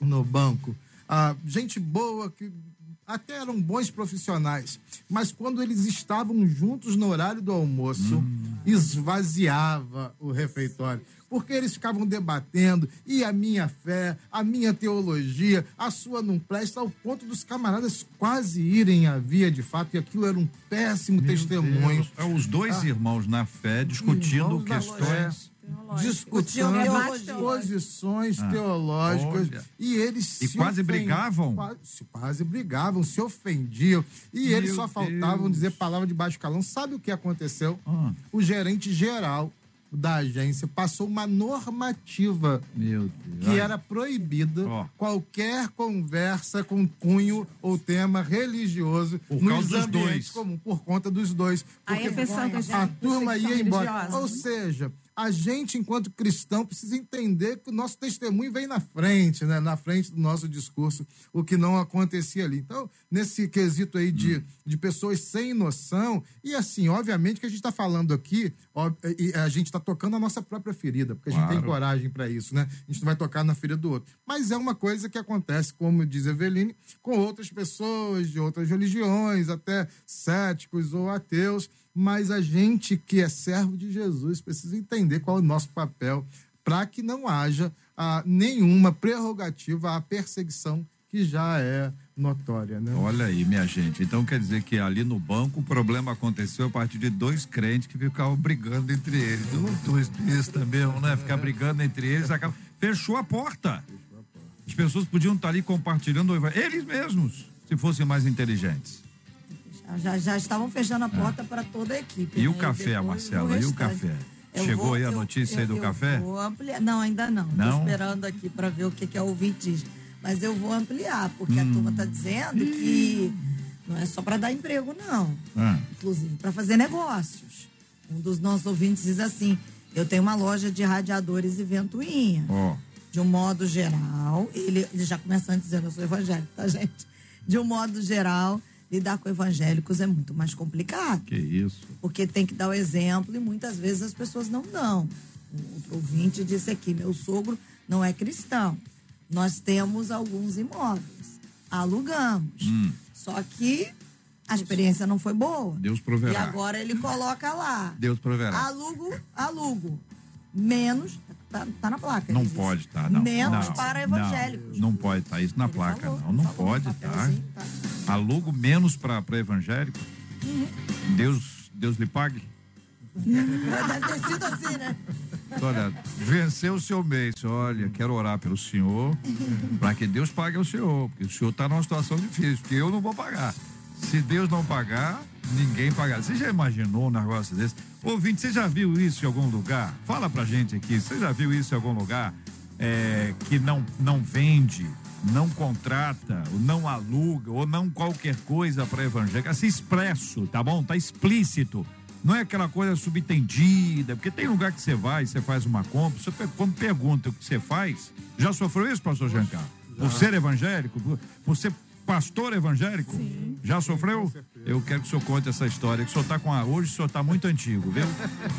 [0.00, 0.74] no banco.
[1.08, 2.50] Ah, gente boa, que
[3.10, 4.78] até eram bons profissionais.
[5.08, 8.22] Mas quando eles estavam juntos no horário do almoço,
[8.64, 11.02] esvaziava o refeitório.
[11.28, 16.80] Porque eles ficavam debatendo, e a minha fé, a minha teologia, a sua não presta,
[16.80, 21.22] ao ponto dos camaradas quase irem à via de fato, e aquilo era um péssimo
[21.22, 22.06] testemunho.
[22.16, 25.49] É os dois irmãos na fé discutindo questões.
[26.00, 27.34] Discutando Teologia.
[27.34, 29.64] posições teológicas olha.
[29.78, 31.54] e eles E se quase ofen- brigavam?
[31.54, 35.52] Quase, quase brigavam, se ofendiam e Meu eles só faltavam Deus.
[35.52, 36.62] dizer palavra de baixo calão.
[36.62, 37.78] Sabe o que aconteceu?
[37.86, 38.12] Ah.
[38.32, 39.52] O gerente geral
[39.92, 43.44] da agência passou uma normativa Meu Deus.
[43.54, 44.86] que era proibida Ó.
[44.96, 50.30] qualquer conversa com cunho ou tema religioso Por nos causa dos ambientes dois.
[50.30, 51.64] comum, por conta dos dois.
[51.86, 53.90] Aí a Porque pessoa que a turma ia embora.
[53.90, 54.18] religiosa.
[54.18, 59.44] Ou seja, a gente, enquanto cristão, precisa entender que o nosso testemunho vem na frente,
[59.44, 59.60] né?
[59.60, 62.58] na frente do nosso discurso, o que não acontecia ali.
[62.58, 64.42] Então, nesse quesito aí de, Hum.
[64.64, 69.32] de pessoas sem noção, e assim, obviamente que a gente está falando aqui, ó, e
[69.34, 72.54] a gente está tocando a nossa própria ferida, porque a gente tem coragem para isso,
[72.54, 72.68] né?
[72.88, 74.12] A gente não vai tocar na ferida do outro.
[74.26, 79.48] Mas é uma coisa que acontece, como diz Eveline, com outras pessoas de outras religiões,
[79.48, 81.68] até céticos ou ateus.
[81.94, 86.26] Mas a gente que é servo de Jesus precisa entender qual é o nosso papel
[86.64, 92.94] para que não haja ah, nenhuma prerrogativa à perseguição que já é notória, né?
[92.94, 94.02] Olha aí, minha gente.
[94.02, 97.88] Então quer dizer que ali no banco o problema aconteceu a partir de dois crentes
[97.88, 99.46] que ficavam brigando entre eles.
[99.84, 101.16] Dois bestas mesmo, né?
[101.16, 102.30] Ficar brigando entre eles.
[102.30, 102.54] Acaba...
[102.78, 103.82] Fechou a porta.
[104.66, 106.64] As pessoas podiam estar ali compartilhando o evangelho.
[106.64, 107.50] Eles mesmos.
[107.66, 109.02] Se fossem mais inteligentes.
[109.98, 112.38] Já, já estavam fechando a porta para toda a equipe.
[112.38, 112.42] É.
[112.42, 112.58] E o né?
[112.58, 113.58] café, depois Marcela?
[113.58, 114.14] E o café?
[114.52, 116.18] Eu Chegou vou- aí a eu- notícia aí eu- do eu café?
[116.18, 116.80] Vou ampliar.
[116.80, 117.48] Não, ainda não.
[117.50, 119.84] Estou esperando aqui para ver o que, que a ouvinte diz.
[120.22, 121.70] Mas eu vou ampliar, porque Hum.
[121.70, 123.32] a turma está dizendo que
[123.88, 125.34] não é só para dar emprego, não.
[125.56, 127.68] Ah, Inclusive para fazer negócios.
[128.10, 129.56] Um dos nossos ouvintes diz assim:
[129.94, 132.44] eu tenho uma loja de radiadores e ventoinha.
[132.48, 132.76] ó.
[133.12, 136.92] De um modo geral, ele, ele já começando dizendo, eu sou evangélico, tá, gente?
[137.46, 141.22] De um modo geral, lidar com evangélicos é muito mais complicado.
[141.24, 141.80] Que isso.
[142.00, 145.08] Porque tem que dar o exemplo e muitas vezes as pessoas não dão.
[145.74, 148.76] Outro ouvinte disse aqui: meu sogro não é cristão.
[149.30, 151.38] Nós temos alguns imóveis,
[151.70, 152.62] alugamos.
[152.62, 152.92] Hum.
[153.14, 153.88] Só que
[154.48, 155.76] a experiência não foi boa.
[155.78, 156.42] Deus E proverá.
[156.42, 158.58] agora ele coloca lá: Deus proverá.
[158.66, 159.98] alugo, alugo.
[160.52, 161.18] Menos,
[161.50, 162.32] tá, tá na placa.
[162.32, 163.22] Não pode estar, não.
[163.22, 164.78] Menos Não, para evangélicos.
[164.78, 166.32] Não, não pode estar isso na Ele placa, falou, não.
[166.32, 167.08] Não falou, pode estar.
[167.08, 168.12] papelzinho, tá.
[168.12, 169.98] Alugo menos para evangélico.
[170.44, 170.66] Uhum.
[171.16, 172.42] Deus, Deus lhe pague.
[173.14, 174.96] Deve ter sido assim, né?
[175.60, 177.34] Olha, venceu o seu mês.
[177.44, 179.16] Olha, quero orar pelo senhor,
[179.80, 182.88] para que Deus pague ao senhor, porque o senhor está numa situação difícil, porque eu
[182.90, 183.52] não vou pagar.
[184.00, 185.20] Se Deus não pagar,
[185.54, 186.22] ninguém pagará.
[186.22, 187.74] Você já imaginou um negócio desse?
[188.02, 189.94] Ouvinte, você já viu isso em algum lugar?
[190.06, 192.32] Fala pra gente aqui, você já viu isso em algum lugar
[192.78, 194.88] é, que não, não vende,
[195.30, 199.50] não contrata, ou não aluga, ou não qualquer coisa para evangélico?
[199.50, 200.82] Assim, expresso, tá bom?
[200.82, 201.86] Tá explícito.
[202.24, 206.18] Não é aquela coisa subentendida, porque tem lugar que você vai, você faz uma compra,
[206.18, 209.68] você, quando pergunta o que você faz, já sofreu isso, pastor Giancarlo?
[209.98, 210.98] Por ser evangélico?
[211.00, 211.70] Por, por ser
[212.06, 213.16] pastor evangélico?
[213.16, 213.58] Sim.
[213.62, 214.32] Já sofreu?
[214.64, 216.64] Eu quero que o senhor conte essa história, que o senhor tá com a.
[216.64, 218.06] Hoje o senhor tá muito antigo, viu?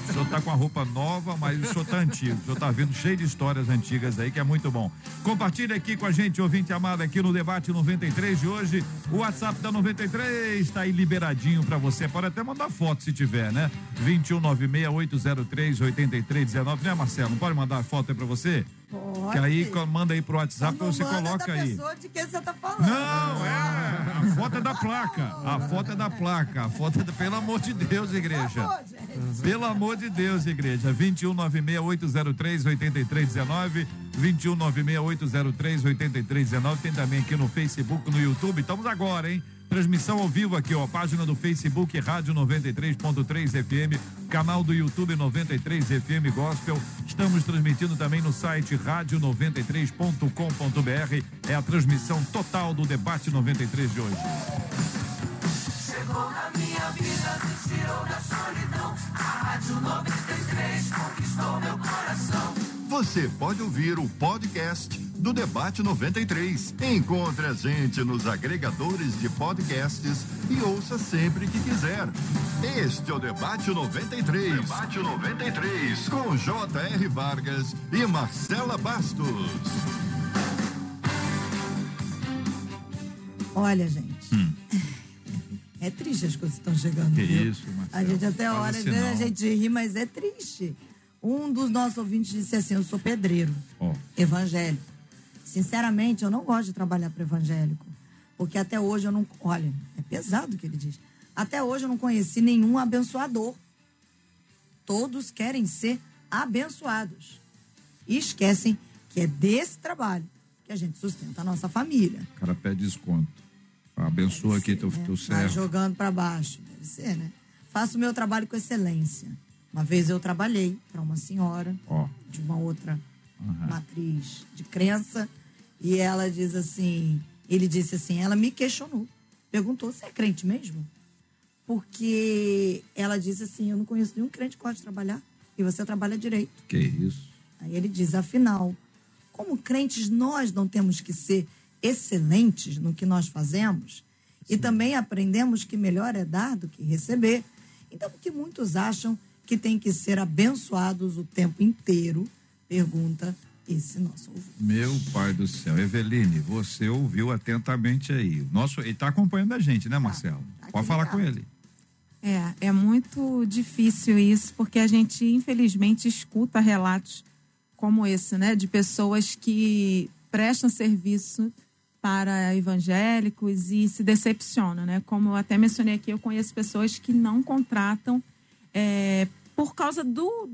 [0.08, 2.38] O senhor tá com a roupa nova, mas o senhor tá antigo.
[2.40, 4.92] O senhor tá vindo cheio de histórias antigas aí, que é muito bom.
[5.24, 8.84] Compartilha aqui com a gente, ouvinte amado, aqui no Debate 93 de hoje.
[9.12, 12.08] O WhatsApp da 93 tá aí liberadinho pra você.
[12.08, 13.72] Pode até mandar foto se tiver, né?
[14.06, 16.82] 2196-803-8319.
[16.82, 17.32] Né, Marcelo?
[17.32, 18.64] Não pode mandar foto aí pra você?
[18.92, 19.32] Pode.
[19.32, 21.78] Que aí manda aí pro WhatsApp, Não você coloca aí.
[22.00, 22.82] de quem você tá falando.
[22.82, 23.50] Não, é.
[23.52, 25.24] A foto é da placa.
[25.46, 26.66] A foto é da placa.
[26.66, 27.14] A foto é da.
[27.14, 28.68] Pelo amor de Deus, igreja.
[29.42, 30.94] Pelo amor de Deus, igreja.
[30.94, 33.88] 2196-803-8319.
[34.20, 36.78] 2196-803-8319.
[36.82, 38.60] Tem também aqui no Facebook, no YouTube.
[38.60, 39.42] Estamos agora, hein?
[39.72, 40.86] Transmissão ao vivo aqui, ó.
[40.86, 43.98] Página do Facebook, Rádio 93.3 FM.
[44.30, 46.78] Canal do YouTube 93 FM Gospel.
[47.08, 51.24] Estamos transmitindo também no site rádio93.com.br.
[51.48, 54.18] É a transmissão total do debate 93 de hoje.
[55.86, 58.94] Chegou na minha vida, me tirou da solidão.
[59.14, 62.54] A Rádio 93 conquistou meu coração.
[62.90, 66.74] Você pode ouvir o podcast do Debate 93.
[66.82, 72.10] Encontre a gente nos agregadores de podcasts e ouça sempre que quiser.
[72.76, 74.62] Este é o Debate 93.
[74.62, 77.08] Debate 93 com J.R.
[77.08, 79.52] Vargas e Marcela Bastos.
[83.54, 84.12] Olha, gente.
[85.80, 87.12] É triste as coisas que estão chegando.
[87.12, 87.16] Hum.
[87.16, 87.52] Que viu?
[87.52, 88.04] isso, Marcelo.
[88.04, 90.76] A gente até hora, às vezes a gente ri, mas é triste.
[91.22, 93.94] Um dos nossos ouvintes disse assim: Eu sou pedreiro, Ó.
[94.18, 94.91] evangélico.
[95.52, 97.86] Sinceramente, eu não gosto de trabalhar para evangélico.
[98.38, 99.28] Porque até hoje eu não.
[99.42, 100.98] Olha, é pesado o que ele diz.
[101.36, 103.54] Até hoje eu não conheci nenhum abençoador.
[104.86, 107.40] Todos querem ser abençoados.
[108.08, 108.78] E esquecem
[109.10, 110.26] que é desse trabalho
[110.66, 112.22] que a gente sustenta a nossa família.
[112.38, 113.28] O cara pede desconto.
[113.96, 115.04] Abençoa aqui teu, né?
[115.06, 115.54] teu Vai servo.
[115.54, 116.60] jogando para baixo.
[116.62, 117.30] Deve ser, né?
[117.72, 119.28] Faço o meu trabalho com excelência.
[119.72, 122.08] Uma vez eu trabalhei para uma senhora Ó.
[122.30, 122.98] de uma outra
[123.40, 123.68] Aham.
[123.68, 125.30] matriz de crença
[125.82, 129.08] e ela diz assim, ele disse assim, ela me questionou,
[129.52, 130.86] perguntou, você é crente mesmo?
[131.66, 135.22] Porque ela disse assim, eu não conheço nenhum crente que gosta de trabalhar
[135.58, 136.52] e você trabalha direito.
[136.68, 137.28] Que isso.
[137.60, 138.76] Aí ele diz, afinal,
[139.32, 141.48] como crentes nós não temos que ser
[141.82, 144.04] excelentes no que nós fazemos
[144.48, 147.44] e também aprendemos que melhor é dar do que receber.
[147.92, 149.18] Então, por que muitos acham
[149.48, 152.30] que tem que ser abençoados o tempo inteiro?
[152.70, 153.36] Pergunta
[153.68, 154.52] esse nosso ouvinte.
[154.60, 155.78] Meu pai do céu.
[155.78, 158.46] Eveline, você ouviu atentamente aí.
[158.52, 160.38] Nosso, ele tá acompanhando a gente, né, Marcelo?
[160.60, 161.18] tá aqui Pode falar ligado.
[161.18, 161.46] com ele.
[162.24, 167.24] É, é muito difícil isso, porque a gente, infelizmente, escuta relatos
[167.76, 168.56] como esse, né?
[168.56, 171.52] De pessoas que prestam serviço
[172.00, 175.02] para evangélicos e se decepcionam, né?
[175.06, 178.22] Como eu até mencionei aqui, eu conheço pessoas que não contratam
[178.74, 180.50] é, por causa do,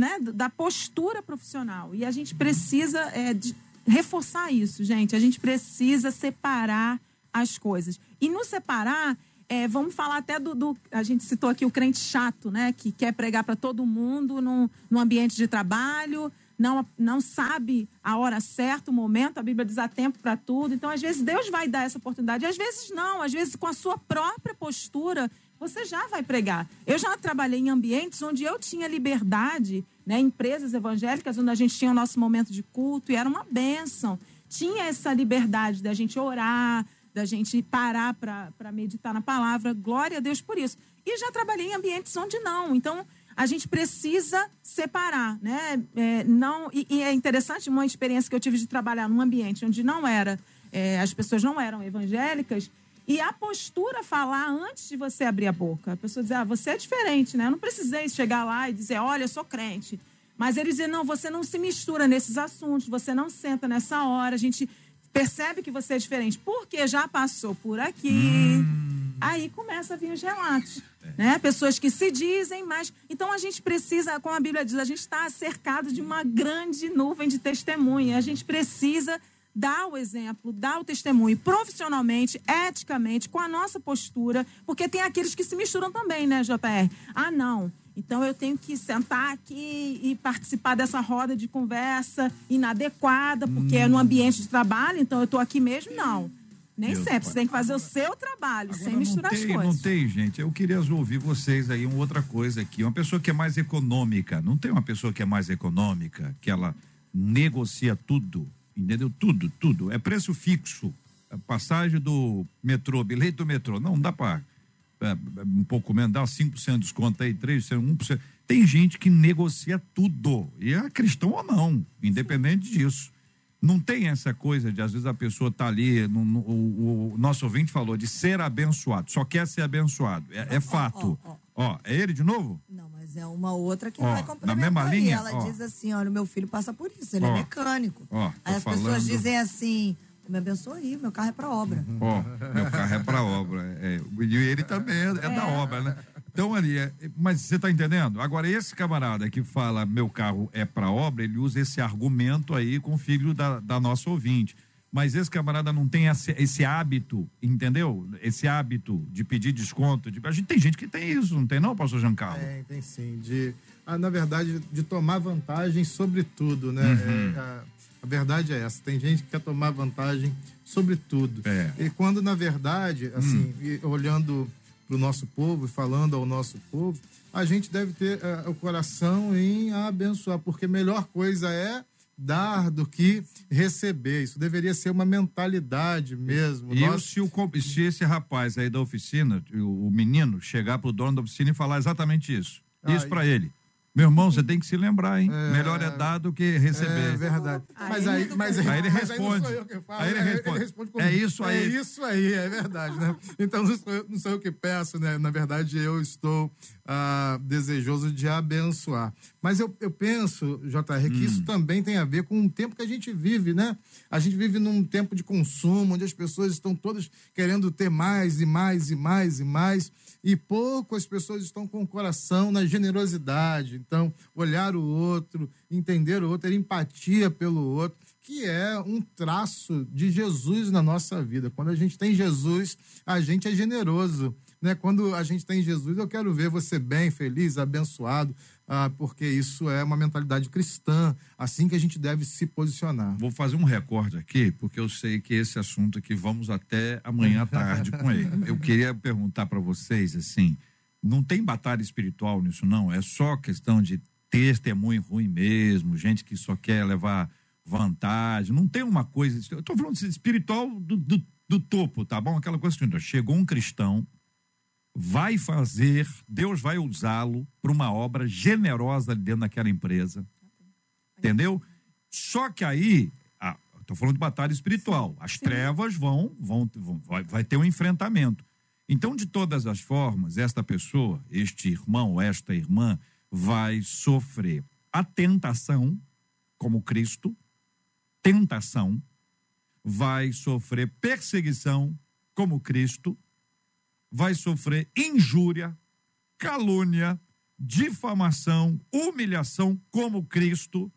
[0.00, 1.94] né, da postura profissional.
[1.94, 3.54] E a gente precisa é, de-
[3.86, 5.14] reforçar isso, gente.
[5.14, 6.98] A gente precisa separar
[7.30, 8.00] as coisas.
[8.18, 9.14] E no separar,
[9.46, 12.72] é, vamos falar até do, do, A gente citou aqui o crente chato, né?
[12.72, 18.16] Que quer pregar para todo mundo no, no ambiente de trabalho, não, não sabe a
[18.16, 19.36] hora certa, o momento.
[19.36, 20.72] A Bíblia diz há tempo para tudo.
[20.72, 22.46] Então, às vezes, Deus vai dar essa oportunidade.
[22.46, 23.20] Às vezes, não.
[23.20, 25.30] Às vezes, com a sua própria postura,
[25.60, 26.66] você já vai pregar.
[26.86, 30.18] Eu já trabalhei em ambientes onde eu tinha liberdade, né?
[30.18, 34.18] Empresas evangélicas, onde a gente tinha o nosso momento de culto e era uma bênção.
[34.48, 39.74] Tinha essa liberdade da gente orar, da gente parar para meditar na palavra.
[39.74, 40.78] Glória a Deus por isso.
[41.04, 42.74] E já trabalhei em ambientes onde não.
[42.74, 45.82] Então, a gente precisa separar, né?
[45.94, 49.64] É, não, e, e, é interessante uma experiência que eu tive de trabalhar num ambiente
[49.64, 50.38] onde não era,
[50.72, 52.70] é, as pessoas não eram evangélicas,
[53.06, 55.92] e a postura falar antes de você abrir a boca.
[55.92, 57.46] A pessoa dizer, ah, você é diferente, né?
[57.46, 59.98] Eu não precisei chegar lá e dizer, olha, eu sou crente.
[60.36, 64.34] Mas ele dizer, não, você não se mistura nesses assuntos, você não senta nessa hora,
[64.34, 64.68] a gente
[65.12, 68.10] percebe que você é diferente, porque já passou por aqui.
[68.10, 69.12] Hum.
[69.20, 70.80] Aí começa a vir os relatos.
[71.02, 71.22] É.
[71.22, 71.38] Né?
[71.38, 72.92] Pessoas que se dizem, mas.
[73.08, 76.88] Então a gente precisa, como a Bíblia diz, a gente está cercado de uma grande
[76.88, 78.16] nuvem de testemunha.
[78.16, 79.20] A gente precisa
[79.54, 85.34] dar o exemplo, dar o testemunho profissionalmente, eticamente, com a nossa postura, porque tem aqueles
[85.34, 86.90] que se misturam também, né, JR?
[87.14, 87.72] Ah, não.
[87.96, 93.80] Então eu tenho que sentar aqui e participar dessa roda de conversa inadequada, porque hum.
[93.80, 96.30] é no ambiente de trabalho, então eu estou aqui mesmo, não.
[96.78, 99.64] Nem Meu sempre, você tem que fazer o seu trabalho, sem misturar tem, as coisas.
[99.64, 100.40] Não tem, gente.
[100.40, 102.82] Eu queria ouvir vocês aí uma outra coisa aqui.
[102.82, 104.40] Uma pessoa que é mais econômica.
[104.40, 106.74] Não tem uma pessoa que é mais econômica, que ela
[107.12, 108.50] negocia tudo
[108.82, 109.10] entendeu?
[109.18, 109.92] Tudo, tudo.
[109.92, 110.92] É preço fixo.
[111.30, 113.78] A passagem do metrô, bilhete do metrô.
[113.78, 114.42] Não, dá para
[115.00, 115.16] é,
[115.46, 118.20] um pouco menos, dá 5% de desconto aí, 3%, 1%.
[118.46, 120.50] Tem gente que negocia tudo.
[120.58, 123.12] E é cristão ou não, independente disso.
[123.60, 127.18] Não tem essa coisa de, às vezes, a pessoa tá ali, no, no, o, o,
[127.18, 130.24] nosso ouvinte falou de ser abençoado, só quer ser abençoado.
[130.30, 131.18] É, é fato.
[131.22, 132.58] Ó, ó, é ele de novo?
[132.68, 134.46] Não, mas é uma outra que vai complementar.
[134.46, 135.16] Na mesma linha?
[135.16, 138.08] Ela diz assim, olha, o meu filho passa por isso, ele é mecânico.
[138.44, 138.82] Aí as falando...
[138.82, 139.94] pessoas dizem assim,
[140.30, 141.84] me abençoa aí, meu carro é para obra.
[142.00, 142.22] Ó,
[142.54, 143.62] meu carro é para obra.
[143.80, 145.96] É, e ele também é, é, da obra, né?
[146.32, 148.20] Então, ali, é, mas você está entendendo?
[148.20, 152.78] Agora, esse camarada que fala meu carro é para obra, ele usa esse argumento aí
[152.78, 154.56] com o filho da, da nossa ouvinte.
[154.92, 158.08] Mas esse camarada não tem esse, esse, hábito, entendeu?
[158.20, 160.10] Esse hábito de pedir desconto.
[160.10, 162.42] De, a gente tem gente que tem isso, não tem não, pastor Giancarlo?
[162.42, 163.20] Tem, tem sim.
[163.20, 163.54] De,
[163.86, 166.82] ah, na verdade, de tomar vantagem sobre tudo, né?
[166.82, 167.34] Uhum.
[167.36, 167.62] É, a,
[168.02, 168.82] a, verdade é essa.
[168.84, 171.42] Tem gente que quer tomar vantagem sobre tudo.
[171.44, 171.70] É.
[171.78, 173.88] E quando, na verdade, assim, hum.
[173.88, 174.50] olhando
[174.90, 177.00] para o nosso povo e falando ao nosso povo,
[177.32, 181.84] a gente deve ter uh, o coração em abençoar, porque melhor coisa é
[182.18, 184.24] dar do que receber.
[184.24, 186.74] Isso deveria ser uma mentalidade mesmo.
[186.74, 187.04] E Nós...
[187.04, 187.30] se, o,
[187.62, 191.50] se esse rapaz aí da oficina, o, o menino, chegar para o dono da oficina
[191.50, 193.52] e falar exatamente isso, ah, isso para ele.
[193.92, 195.28] Meu irmão, você tem que se lembrar, hein?
[195.32, 195.50] É...
[195.50, 197.14] Melhor é dar do que receber.
[197.14, 197.64] É verdade.
[197.76, 199.46] Mas aí, mas aí, aí ele responde.
[199.46, 200.56] Aí, falo, aí ele responde.
[200.56, 201.56] Ele responde é isso aí.
[201.56, 203.16] É isso aí, é verdade, né?
[203.36, 205.18] Então não sou, eu, não sou eu que peço, né?
[205.18, 206.52] Na verdade, eu estou
[206.86, 209.12] ah, desejoso de abençoar.
[209.42, 211.24] Mas eu, eu penso, JR, que hum.
[211.24, 213.76] isso também tem a ver com o tempo que a gente vive, né?
[214.08, 218.40] A gente vive num tempo de consumo, onde as pessoas estão todas querendo ter mais
[218.40, 219.90] e mais e mais e mais
[220.22, 223.76] e pouco as pessoas estão com o coração na generosidade.
[223.76, 229.86] Então, olhar o outro, entender o outro, ter empatia pelo outro, que é um traço
[229.90, 231.50] de Jesus na nossa vida.
[231.50, 234.34] Quando a gente tem Jesus, a gente é generoso.
[234.60, 234.74] Né?
[234.74, 238.34] Quando a gente tem Jesus, eu quero ver você bem, feliz, abençoado,
[238.96, 243.16] porque isso é uma mentalidade cristã, assim que a gente deve se posicionar.
[243.18, 247.42] Vou fazer um recorde aqui, porque eu sei que esse assunto aqui vamos até amanhã
[247.42, 248.48] à tarde com ele.
[248.48, 250.56] Eu queria perguntar para vocês assim,
[251.02, 256.36] não tem batalha espiritual nisso não, é só questão de testemunho ruim mesmo, gente que
[256.36, 257.28] só quer levar
[257.64, 262.36] vantagem, não tem uma coisa, eu estou falando espiritual do, do, do topo, tá bom?
[262.36, 264.06] Aquela coisa assim, chegou um cristão
[265.02, 270.26] vai fazer, Deus vai usá-lo para uma obra generosa ali dentro daquela empresa.
[271.16, 271.60] Entendeu?
[272.10, 273.10] Só que aí,
[273.80, 275.38] estou falando de batalha espiritual, as Sim.
[275.46, 278.44] trevas vão, vão, vão vai, vai ter um enfrentamento.
[278.86, 282.98] Então, de todas as formas, esta pessoa, este irmão, esta irmã,
[283.30, 285.98] vai sofrer a tentação,
[286.58, 287.34] como Cristo,
[288.22, 289.02] tentação,
[289.82, 291.98] vai sofrer perseguição,
[292.34, 293.16] como Cristo,
[294.10, 295.76] vai sofrer injúria,
[296.38, 297.20] calúnia,
[297.58, 300.90] difamação, humilhação como Cristo,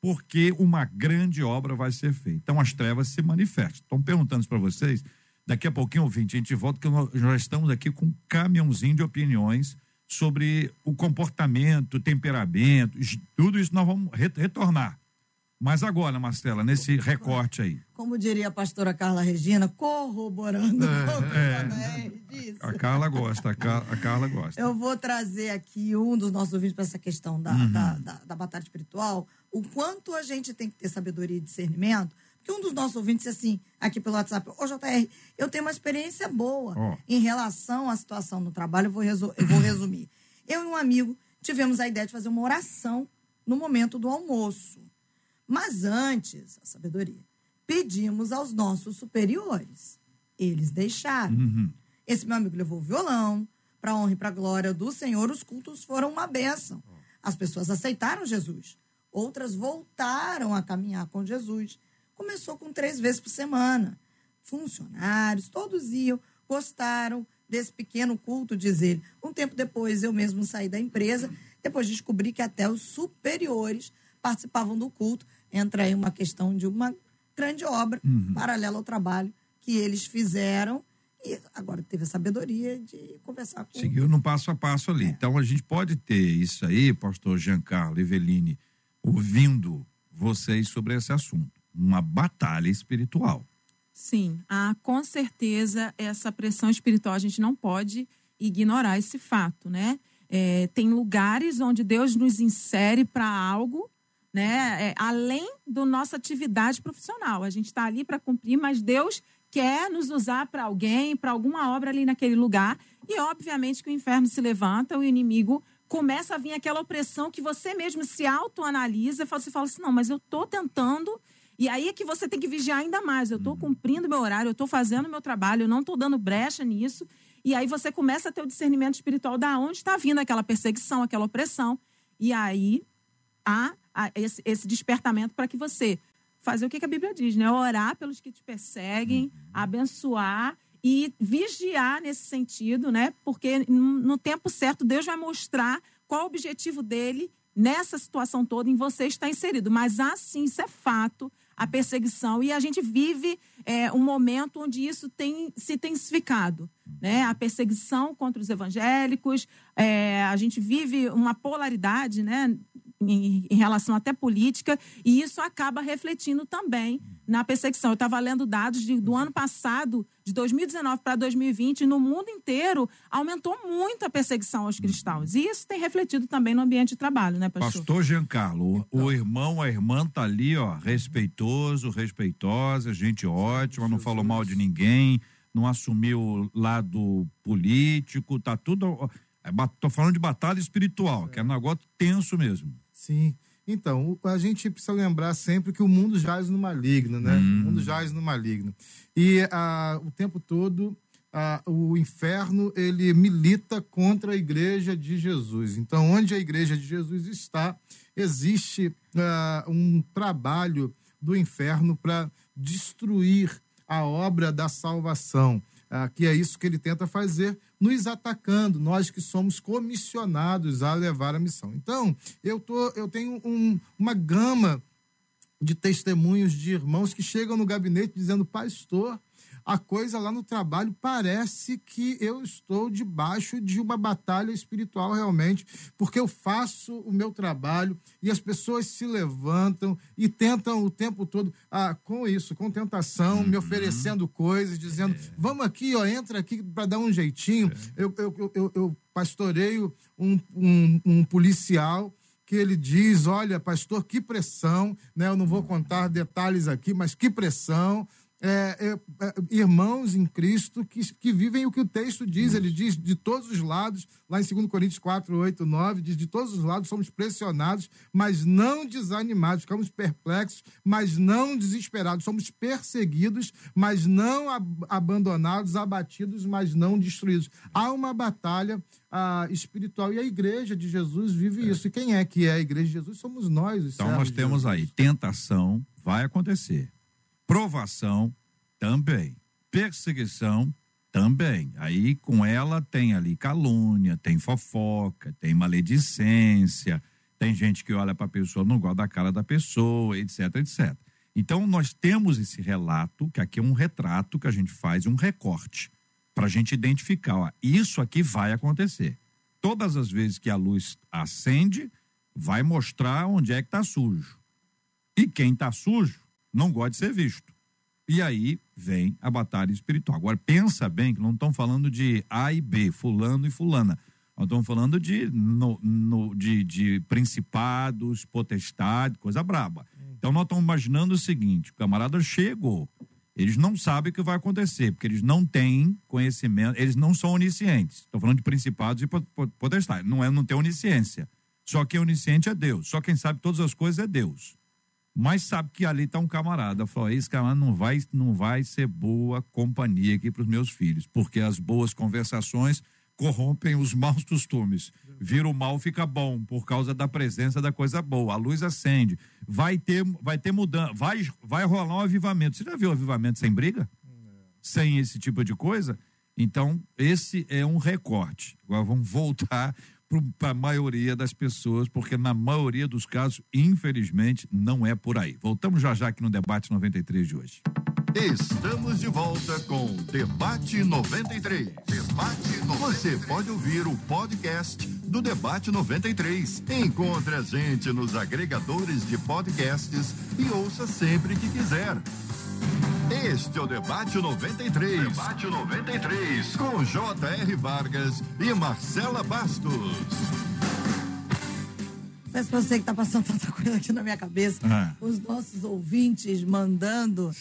[0.00, 2.38] porque uma grande obra vai ser feita.
[2.38, 3.80] Então as trevas se manifestam.
[3.82, 5.02] Estão perguntando para vocês
[5.46, 8.94] Daqui a pouquinho, ouvinte, a gente volta, que nós já estamos aqui com um caminhãozinho
[8.94, 12.96] de opiniões sobre o comportamento, temperamento,
[13.34, 14.99] tudo isso nós vamos re- retornar.
[15.62, 17.80] Mas agora, Marcela, nesse recorte aí.
[17.92, 22.64] Como diria a pastora Carla Regina, corroborando que é.
[22.64, 22.68] a.
[22.70, 24.58] A Carla gosta, a, Ca- a Carla gosta.
[24.58, 27.72] Eu vou trazer aqui um dos nossos ouvintes para essa questão da, Uhum.
[27.72, 32.16] da, da, da batalha espiritual, o quanto a gente tem que ter sabedoria e discernimento.
[32.38, 35.70] Porque um dos nossos ouvintes disse assim, aqui pelo WhatsApp, ô JR, eu tenho uma
[35.70, 36.96] experiência boa Ó.
[37.06, 40.08] em relação à situação no trabalho, eu vou, eu vou resumir.
[40.48, 43.06] Eu e um amigo tivemos a ideia de fazer uma oração
[43.46, 44.80] no momento do almoço.
[45.50, 47.24] Mas antes, a sabedoria,
[47.66, 49.98] pedimos aos nossos superiores.
[50.38, 51.34] Eles deixaram.
[51.34, 51.72] Uhum.
[52.06, 53.48] Esse meu amigo levou o violão,
[53.80, 56.80] para honra e para glória do Senhor, os cultos foram uma bênção.
[57.20, 58.78] As pessoas aceitaram Jesus.
[59.10, 61.80] Outras voltaram a caminhar com Jesus.
[62.14, 63.98] Começou com três vezes por semana.
[64.42, 69.02] Funcionários, todos iam, gostaram desse pequeno culto, diz ele.
[69.20, 71.28] Um tempo depois, eu mesmo saí da empresa,
[71.60, 75.26] depois descobri que até os superiores participavam do culto.
[75.52, 76.94] Entra aí uma questão de uma
[77.36, 78.00] grande obra,
[78.34, 80.84] paralela ao trabalho que eles fizeram.
[81.24, 85.04] E agora teve a sabedoria de conversar com Seguiu no passo a passo ali.
[85.04, 88.58] Então a gente pode ter isso aí, pastor Giancarlo Eveline,
[89.02, 91.60] ouvindo vocês sobre esse assunto.
[91.74, 93.44] Uma batalha espiritual.
[93.92, 98.08] Sim, há com certeza essa pressão espiritual, a gente não pode
[98.38, 100.00] ignorar esse fato, né?
[100.28, 103.90] É, tem lugares onde Deus nos insere para algo,
[104.32, 104.90] né?
[104.90, 107.42] É, além da nossa atividade profissional.
[107.42, 111.74] A gente está ali para cumprir, mas Deus quer nos usar para alguém, para alguma
[111.74, 112.78] obra ali naquele lugar.
[113.08, 117.42] E obviamente que o inferno se levanta, o inimigo começa a vir aquela opressão que
[117.42, 121.20] você mesmo se autoanalisa e fala- você fala assim: não, mas eu estou tentando.
[121.58, 123.30] E aí é que você tem que vigiar ainda mais.
[123.30, 126.64] Eu estou cumprindo meu horário, eu estou fazendo meu trabalho, eu não estou dando brecha
[126.64, 127.06] nisso.
[127.44, 131.02] E aí você começa a ter o discernimento espiritual da onde está vindo aquela perseguição,
[131.02, 131.78] aquela opressão.
[132.18, 132.82] E aí
[133.44, 133.74] há,
[134.14, 135.98] esse, esse despertamento para que você
[136.38, 137.50] fazer o que, que a Bíblia diz, né?
[137.50, 143.12] Orar pelos que te perseguem, abençoar e vigiar nesse sentido, né?
[143.24, 148.70] Porque no no tempo certo Deus vai mostrar qual o objetivo dele nessa situação toda
[148.70, 149.70] em você está inserido.
[149.70, 152.42] Mas assim, isso é fato, a perseguição.
[152.42, 156.70] E a gente vive é, um momento onde isso tem se intensificado.
[157.00, 157.22] Né?
[157.24, 162.56] A perseguição contra os evangélicos, é, a gente vive uma polaridade né?
[163.02, 167.90] Em, em relação até política, e isso acaba refletindo também na perseguição.
[167.90, 172.88] Eu estava lendo dados de- do ano passado, de 2019 para 2020, no mundo inteiro,
[173.10, 175.34] aumentou muito a perseguição aos cristãos.
[175.34, 177.72] E isso tem refletido também no ambiente de trabalho, né, pastor?
[177.82, 183.98] Pastor Giancarlo, o, o irmão, a irmã tá ali, ó, respeitoso, respeitosa, gente ótima, não
[183.98, 185.20] falou mal de ninguém,
[185.54, 188.86] não assumiu lado político, tá tudo.
[188.86, 189.08] ó,
[189.42, 192.74] é, falando de batalha espiritual, que é um negócio tenso mesmo.
[193.00, 193.34] Sim.
[193.66, 197.34] Então, a gente precisa lembrar sempre que o mundo jaz no maligno, né?
[197.34, 198.74] O mundo jaz no maligno.
[199.16, 200.94] E ah, o tempo todo
[201.32, 205.78] ah, o inferno ele milita contra a igreja de Jesus.
[205.78, 207.74] Então, onde a igreja de Jesus está,
[208.14, 215.62] existe ah, um trabalho do inferno para destruir a obra da salvação.
[216.14, 221.34] Que é isso que ele tenta fazer, nos atacando, nós que somos comissionados a levar
[221.34, 221.72] a missão.
[221.72, 222.14] Então,
[222.44, 224.82] eu, tô, eu tenho um- uma gama
[225.62, 229.18] de testemunhos de irmãos que chegam no gabinete dizendo, pastor,
[229.64, 235.66] a coisa lá no trabalho parece que eu estou debaixo de uma batalha espiritual realmente,
[235.96, 241.24] porque eu faço o meu trabalho e as pessoas se levantam e tentam o tempo
[241.26, 246.62] todo, ah, com isso, com tentação, me oferecendo coisas, dizendo, vamos aqui, ó, entra aqui
[246.62, 247.70] para dar um jeitinho.
[247.96, 252.14] Eu, eu, eu, eu, eu pastoreio um, um, um policial
[252.50, 255.28] que ele diz: olha, pastor, que pressão, né?
[255.28, 258.08] Eu não vou contar detalhes aqui, mas que pressão.
[258.42, 262.70] É, é, é, irmãos em Cristo que, que vivem o que o texto diz, ele
[262.70, 266.54] diz de todos os lados, lá em 2 Coríntios 4, 8, 9, diz: de todos
[266.54, 274.06] os lados somos pressionados, mas não desanimados, ficamos perplexos, mas não desesperados, somos perseguidos, mas
[274.06, 277.50] não ab- abandonados, abatidos, mas não destruídos.
[277.74, 281.88] Há uma batalha ah, espiritual e a igreja de Jesus vive isso.
[281.88, 283.18] E quem é que é a igreja de Jesus?
[283.18, 286.90] Somos nós, os Então nós temos aí tentação, vai acontecer.
[287.50, 288.32] Provação
[288.78, 289.36] também.
[289.72, 290.72] Perseguição
[291.10, 291.72] também.
[291.78, 297.02] Aí com ela tem ali calúnia, tem fofoca, tem maledicência,
[297.40, 300.96] tem gente que olha para a pessoa, não gosta da cara da pessoa, etc, etc.
[301.34, 305.16] Então, nós temos esse relato, que aqui é um retrato que a gente faz, um
[305.16, 305.90] recorte,
[306.32, 309.18] para a gente identificar, ó, isso aqui vai acontecer.
[309.60, 311.90] Todas as vezes que a luz acende,
[312.32, 314.38] vai mostrar onde é que está sujo.
[315.16, 317.52] E quem está sujo não gosta de ser visto.
[318.08, 320.16] E aí vem a batalha espiritual.
[320.18, 323.96] Agora, pensa bem que não estão falando de A e B, fulano e fulana.
[324.36, 329.86] Nós estamos falando de, no, no- de, de principados, potestade, coisa braba.
[330.18, 332.88] Então, nós estamos imaginando o seguinte: o camarada chegou,
[333.36, 337.30] eles não sabem o que vai acontecer, porque eles não têm conhecimento, eles não são
[337.32, 337.98] oniscientes.
[337.98, 340.08] Estou falando de principados e po- po- potestade.
[340.08, 341.28] Não é não ter onisciência.
[341.64, 342.88] Só quem é onisciente é Deus.
[342.88, 344.56] Só quem sabe todas as coisas é Deus.
[345.20, 346.86] Mas sabe que ali está um camarada.
[346.86, 351.06] Falou: esse camarada não vai, não vai ser boa companhia aqui para os meus filhos,
[351.06, 352.82] porque as boas conversações
[353.16, 354.90] corrompem os maus costumes.
[355.20, 358.32] Vira o mal, fica bom, por causa da presença da coisa boa.
[358.32, 359.18] A luz acende.
[359.46, 362.56] Vai ter, vai ter mudança, vai, vai rolar um avivamento.
[362.56, 363.86] Você já viu avivamento sem briga?
[364.62, 365.98] Sem esse tipo de coisa?
[366.34, 368.56] Então, esse é um recorte.
[368.64, 369.76] Agora vamos voltar
[370.38, 375.36] para a maioria das pessoas, porque na maioria dos casos, infelizmente, não é por aí.
[375.40, 377.62] Voltamos já já aqui no debate 93 de hoje.
[378.14, 381.66] Estamos de volta com Debate 93.
[381.86, 382.80] Debate 93.
[382.80, 386.64] Você pode ouvir o podcast do Debate 93.
[386.70, 391.96] Encontre a gente nos agregadores de podcasts e ouça sempre que quiser.
[393.10, 395.08] Este é o Debate 93.
[395.08, 396.56] Debate 93.
[396.56, 397.56] Com J.R.
[397.56, 399.96] Vargas e Marcela Bastos.
[402.32, 404.60] Peço pra você que tá passando tanta coisa aqui na minha cabeça.
[404.64, 404.94] Ah.
[405.00, 407.34] Os nossos ouvintes mandando.